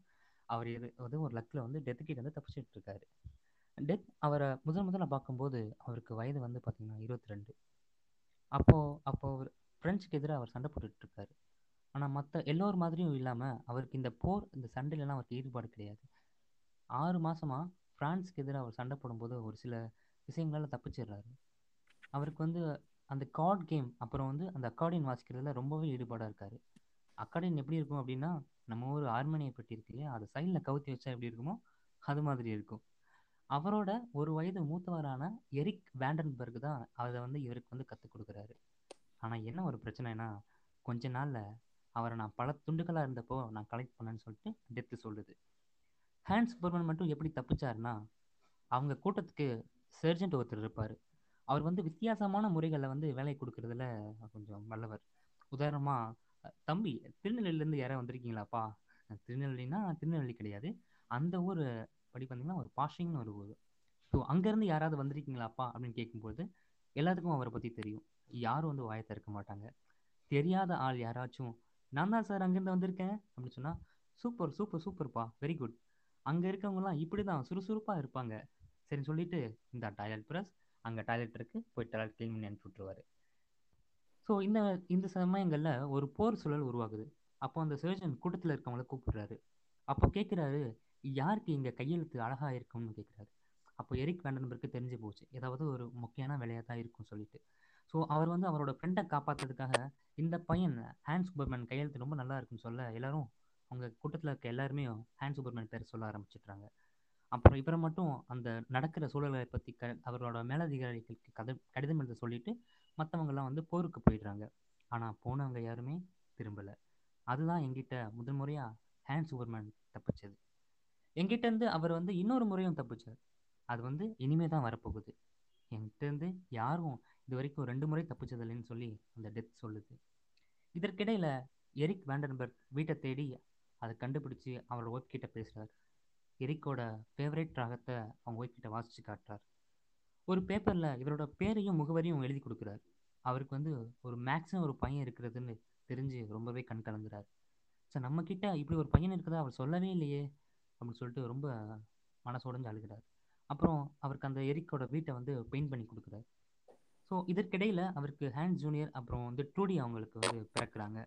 அவர் 0.49 0.67
இது 0.67 0.87
வந்து 0.97 1.21
ஒரு 1.21 1.33
லக்கில் 1.37 1.65
வந்து 1.65 1.79
டெத்துக்கிட்ட 1.79 2.21
வந்து 2.21 2.35
தப்பிச்சிட்டு 2.37 2.75
இருக்காரு 2.77 3.05
டெத் 3.77 4.05
அவரை 4.17 4.47
முதல் 4.63 4.85
முதல்ல 4.87 5.05
பார்க்கும்போது 5.05 5.59
அவருக்கு 5.77 6.11
வயது 6.15 6.39
வந்து 6.39 6.59
பார்த்திங்கன்னா 6.65 6.99
இருபத்தி 6.99 7.31
ரெண்டு 7.33 7.51
அப்போது 8.47 8.99
அப்போ 9.03 9.27
அவர் 9.33 9.49
ஃப்ரெண்ட்ஸுக்கு 9.83 10.17
எதிராக 10.19 10.39
அவர் 10.39 10.51
சண்டை 10.53 10.69
போட்டுட்ருக்காரு. 10.73 11.33
ஆனால் 11.95 12.09
மற்ற 12.09 12.41
எல்லோர் 12.43 12.75
மாதிரியும் 12.75 13.13
இல்லாமல் 13.13 13.57
அவருக்கு 13.65 13.97
இந்த 13.97 14.11
போர் 14.23 14.45
இந்த 14.51 14.67
சண்டையிலலாம் 14.75 15.17
அவருக்கு 15.17 15.35
ஈடுபாடு 15.35 15.67
கிடையாது. 15.69 16.03
ஆறு 16.89 17.19
மாதமாக 17.19 17.65
பிரான்ஸ்க்கு 17.99 18.41
எதிராக 18.43 18.63
அவர் 18.63 18.73
சண்டை 18.73 18.97
போடும்போது 19.01 19.43
ஒரு 19.43 19.57
சில 19.57 19.75
விஷயங்களால் 20.27 20.73
தப்பிச்சிடுறாரு. 20.75 21.31
அவருக்கு 22.09 22.43
வந்து 22.43 22.61
அந்த 23.09 23.25
கார்ட் 23.31 23.65
கேம் 23.65 23.95
அப்புறம் 23.97 24.27
வந்து 24.27 24.45
அந்த 24.53 24.67
அக்கார்டின் 24.69 25.07
வாசிக்கிறதுல 25.09 25.51
ரொம்பவே 25.51 25.87
ஈடுபாடாக 25.97 26.29
இருக்கார். 26.29 26.57
அக்கார்டின் 27.17 27.55
எப்படி 27.55 27.75
இருக்கும் 27.75 28.01
அப்படின்னா 28.01 28.31
நம்ம 28.63 28.91
ஒரு 28.91 29.05
ஹார்மோனியை 29.05 29.49
பெட்டி 29.49 29.73
இருக்கு 29.73 29.93
இல்லையா? 29.93 30.13
அதை 30.13 30.27
சைடில் 30.33 30.65
கவுத்தி 30.67 30.89
வச்சா 30.93 31.09
எப்படி 31.13 31.29
இருக்குமோ 31.31 31.55
அது 32.03 32.21
மாதிரி 32.21 32.49
இருக்கும். 32.49 32.81
அவரோட 33.49 33.91
ஒரு 34.11 34.33
வயது 34.33 34.61
மூத்தவரான 34.61 35.23
எரிக் 35.49 35.91
வேண்டன்பர்க் 35.99 36.59
தான் 36.59 36.89
அதை 36.93 37.19
வந்து 37.19 37.41
இவருக்கு 37.41 37.69
வந்து 37.69 37.85
கற்றுக் 37.85 38.13
கொடுக்குறாரு. 38.13 38.55
ஆனால் 39.19 39.43
என்ன 39.43 39.63
ஒரு 39.63 39.77
பிரச்சனைனா 39.83 40.27
கொஞ்ச 40.81 41.09
நாளில் 41.09 41.43
அவரை 41.95 42.17
நான் 42.17 42.33
பல 42.35 42.57
துண்டுகளாக 42.65 43.05
இருந்தப்போ 43.07 43.49
நான் 43.49 43.67
கலெக்ட் 43.71 43.97
பண்ணேன்னு 43.97 44.23
சொல்லிட்டு 44.25 44.49
டெத்து 44.73 44.95
சொல்லுது. 45.03 45.33
ஹேண்ட் 46.29 46.51
சூப்பர்மேன் 46.51 46.87
மட்டும் 46.89 47.11
எப்படி 47.13 47.29
தப்பிச்சாருன்னா 47.35 47.93
அவங்க 48.71 48.93
கூட்டத்துக்கு 49.03 49.47
சர்ஜென்ட் 50.03 50.37
ஒருத்தர் 50.37 50.63
இருப்பார். 50.63 50.95
அவர் 51.47 51.65
வந்து 51.67 51.81
வித்தியாசமான 51.87 52.49
முறைகளில் 52.49 52.91
வந்து 52.93 53.07
வேலை 53.17 53.33
கொடுக்கறதுல 53.41 53.85
கொஞ்சம் 54.35 54.63
வல்லவர். 54.71 55.03
உதாரணமாக 55.51 56.15
தம்பி 56.69 56.93
திருநெல்வேலியிலேருந்து 57.21 57.81
யாராவது 57.81 58.01
வந்திருக்கீங்களாப்பா? 58.01 58.63
திருநெல்வேலினா 59.25 59.79
திருநெல்வேலி 59.99 60.35
கிடையாது. 60.39 60.69
அந்த 61.11 61.35
ஊர் 61.47 61.63
படி 62.13 62.25
பார்த்தீங்கன்னா 62.25 62.59
ஒரு 62.63 62.69
பாஷிங்னு 62.79 63.21
ஒரு 63.23 63.33
ஊர். 63.41 63.53
ஸோ 64.13 64.17
அங்கேருந்து 64.31 64.67
யாராவது 64.73 64.97
வந்திருக்கீங்களாப்பா? 65.03 65.65
அப்படின்னு 65.73 65.97
கேட்கும்போது 65.99 66.43
எல்லாத்துக்கும் 66.95 67.35
அவரை 67.37 67.51
பற்றி 67.53 67.69
தெரியும். 67.79 68.03
யாரும் 68.45 68.71
வந்து 68.71 68.87
வாயை 68.89 69.03
திறக்க 69.09 69.29
மாட்டாங்க. 69.37 69.65
தெரியாத 70.31 70.71
ஆள் 70.85 70.99
யாராச்சும் 71.05 71.53
நான் 71.91 72.13
தான் 72.13 72.27
சார் 72.29 72.45
அங்கேருந்து 72.45 72.75
வந்திருக்கேன் 72.75 73.15
அப்படின்னு 73.25 73.57
சொன்னால் 73.57 73.79
சூப்பர் 74.21 74.53
சூப்பர் 74.57 74.83
சூப்பர்ப்பா. 74.85 75.23
Very 75.43 75.55
good. 75.61 75.75
அங்கே 76.25 76.47
இருக்கவங்கலாம் 76.51 76.99
இப்படி 77.03 77.23
தான் 77.29 77.45
சுறுசுறுப்பாக 77.49 78.01
இருப்பாங்க. 78.03 78.33
சரின்னு 78.87 79.09
சொல்லிட்டு 79.09 79.39
இந்த 79.75 79.85
டாய்லெட் 79.99 80.25
ப்ரஸ் 80.29 80.51
அங்கே 80.85 81.03
டாய்லெட் 81.09 81.37
இருக்கு 81.39 81.57
போய் 81.73 81.89
டாய்லெட் 81.91 82.15
க்ளீன் 82.17 82.33
பண்ணி 82.33 82.49
அனுப்பி 82.49 82.67
விட்ருவாரு 82.67 83.03
ஸோ 84.27 84.33
இந்த 84.47 84.59
இந்த 84.95 85.07
சமயங்களில் 85.15 85.71
ஒரு 85.95 86.05
போர் 86.17 86.39
சூழல் 86.41 86.67
உருவாகுது. 86.69 87.05
அப்போ 87.41 87.57
அந்த 87.63 87.75
சர்ஜன் 87.81 88.15
கூட்டத்தில் 88.23 88.53
இருக்கவங்கள 88.53 88.83
கூப்பிடுறாரு. 88.91 89.35
அப்போ 89.89 90.05
கேட்குறாரு 90.15 90.61
யாருக்கு 91.19 91.51
இங்கே 91.57 91.71
கையெழுத்து 91.79 92.17
அழகாக 92.27 92.51
இருக்கும்னு? 92.59 92.93
கேட்குறாரு 92.99 93.29
அப்போ 93.79 93.93
எரிக் 94.03 94.23
வேண்டன்பர்க்கு 94.25 94.67
தெரிஞ்சு 94.75 94.97
போச்சு. 95.03 95.23
ஏதாவது 95.37 95.63
ஒரு 95.73 95.85
முக்கியமான 96.03 96.37
வேலையாக 96.41 96.63
தான் 96.69 96.81
இருக்கும் 96.83 97.09
சொல்லிட்டு. 97.11 97.39
ஸோ 97.91 97.97
அவர் 98.15 98.29
வந்து 98.33 98.47
அவரோட 98.51 98.71
ஃப்ரெண்டை 98.77 99.03
காப்பாற்றுறதுக்காக 99.13 99.75
இந்த 100.21 100.35
பையன் 100.49 100.77
ஹேண்ட் 101.09 101.27
சூப்பர்மேன் 101.29 101.67
கையெழுத்து 101.71 102.03
ரொம்ப 102.03 102.15
நல்லா 102.21 102.37
இருக்குன்னு 102.39 102.65
சொல்ல 102.67 102.87
எல்லாரும் 102.99 103.27
அவங்க 103.67 103.93
கூட்டத்தில் 103.97 104.29
இருக்க 104.29 104.47
எல்லாருமே 104.47 104.87
ஹேண்ட் 105.21 105.37
சூப்பர்மேன் 105.37 105.69
பேர் 105.69 105.83
சொல்ல 105.83 106.09
ஆரம்பிச்சிடுறாங்க. 106.09 106.65
அப்புறம் 107.27 107.57
இவரை 107.57 107.79
மட்டும் 107.79 108.23
அந்த 108.27 108.63
நடக்கிற 108.67 109.07
சூழலை 109.07 109.45
பற்றி 109.45 109.71
க 109.71 109.87
அவரோட 110.05 110.43
மேலதிகாரிகளுக்கு 110.43 111.31
கதை 111.33 111.55
கடிதம் 111.69 111.99
எழுத 111.99 112.13
சொல்லிவிட்டு 112.13 112.51
மற்றவங்கெல்லாம் 112.97 113.49
வந்து 113.49 113.63
போருக்கு 113.63 114.01
போயிடுறாங்க. 114.09 114.47
ஆனால் 114.91 115.17
போனவங்க 115.23 115.59
யாருமே 115.59 115.95
திரும்பலை. 116.39 116.73
அதுதான் 117.27 117.61
எங்கிட்ட 117.61 118.11
முதல் 118.11 118.33
முறையாக 118.33 118.75
ஹேண்ட் 119.07 119.29
சூப்பர்மேன் 119.31 119.69
தப்பிச்சது. 119.95 120.35
எங்கிட்டேருந்து 121.15 121.63
அவர் 121.63 121.91
வந்து 121.91 122.17
இன்னொரு 122.17 122.45
முறையும் 122.45 122.77
தப்பிச்சார். 122.77 123.19
அது 123.69 123.81
வந்து 123.81 124.15
இனிமே 124.17 124.47
தான் 124.47 124.65
வரப்போகுது. 124.65 125.11
என்கிட்டேருந்து 125.71 126.27
யாரும் 126.49 126.97
இது 127.25 127.35
வரைக்கும் 127.35 127.65
ரெண்டு 127.65 127.87
முறை 127.87 128.05
தப்பிச்சதில்லைன்னு 128.07 128.63
சொல்லி 128.63 129.01
அந்த 129.15 129.29
டெத் 129.29 129.53
சொல்லுது. 129.63 129.93
இதற்கிடையில் 130.71 131.31
எரிக் 131.73 132.07
வேண்டன்பர்க் 132.07 132.57
வீட்டை 132.67 132.95
தேடி 132.99 133.25
அதை 133.85 133.95
கண்டுபிடிச்சி 134.03 134.51
அவரோட 134.69 134.89
ஒய்ஃப் 134.95 135.13
கிட்ட 135.13 135.27
பேசுகிறார் 135.35 135.71
எரிக்கோட 136.39 136.81
ஃபேவரேட் 137.13 137.59
ராகத்தை 137.61 137.95
அவங்க 138.23 138.37
ஒய்ஃப் 138.41 138.55
கிட்ட 138.55 138.69
வாசித்து 138.69 139.01
காட்டுறார். 139.07 139.43
ஒரு 140.27 140.41
பேப்பரில் 140.43 140.89
இவரோட 141.01 141.23
பேரையும் 141.39 141.79
முகவரியும் 141.81 142.23
எழுதி 142.27 142.41
கொடுக்குறார். 142.43 142.81
அவருக்கு 143.25 143.53
வந்து 143.57 143.73
ஒரு 144.01 144.15
மேக்ஸிமம் 144.29 144.65
ஒரு 144.67 144.75
பையன் 144.75 145.03
இருக்கிறதுன்னு 145.05 145.53
தெரிஞ்சு 145.89 146.19
ரொம்பவே 146.35 146.61
கண் 146.63 146.85
கலங்குறார். 146.87 147.27
ஸோ 147.91 147.99
நம்மக்கிட்ட 148.05 148.45
இப்படி 148.61 148.77
ஒரு 148.79 148.89
பையன் 148.89 149.13
இருக்கிறதா 149.15 149.43
அவர் 149.43 149.59
சொல்லவே 149.59 149.89
இல்லையே 149.89 150.23
அப்படின்னு 150.77 150.99
சொல்லிட்டு 151.01 151.31
ரொம்ப 151.33 151.47
மனசோடஞ்சு 152.25 152.69
அழுகிறார். 152.71 153.03
அப்புறம் 153.49 153.79
அவருக்கு 153.99 154.27
அந்த 154.27 154.41
எரிக்கோட 154.51 154.83
வீட்டை 154.89 155.11
வந்து 155.13 155.33
பெயிண்ட் 155.51 155.71
பண்ணி 155.71 155.85
கொடுக்குறாரு. 155.89 156.25
ஸோ 157.09 157.15
இதற்கிடையில் 157.31 157.83
அவருக்கு 157.99 158.25
ஹேண்ட் 158.37 158.59
ஜூனியர் 158.63 158.91
அப்புறம் 158.99 159.25
வந்து 159.25 159.43
ட்ரூடி 159.55 159.75
அவங்களுக்கு 159.83 160.17
வந்து 160.19 160.49
பிறக்கிறாங்க. 160.55 160.99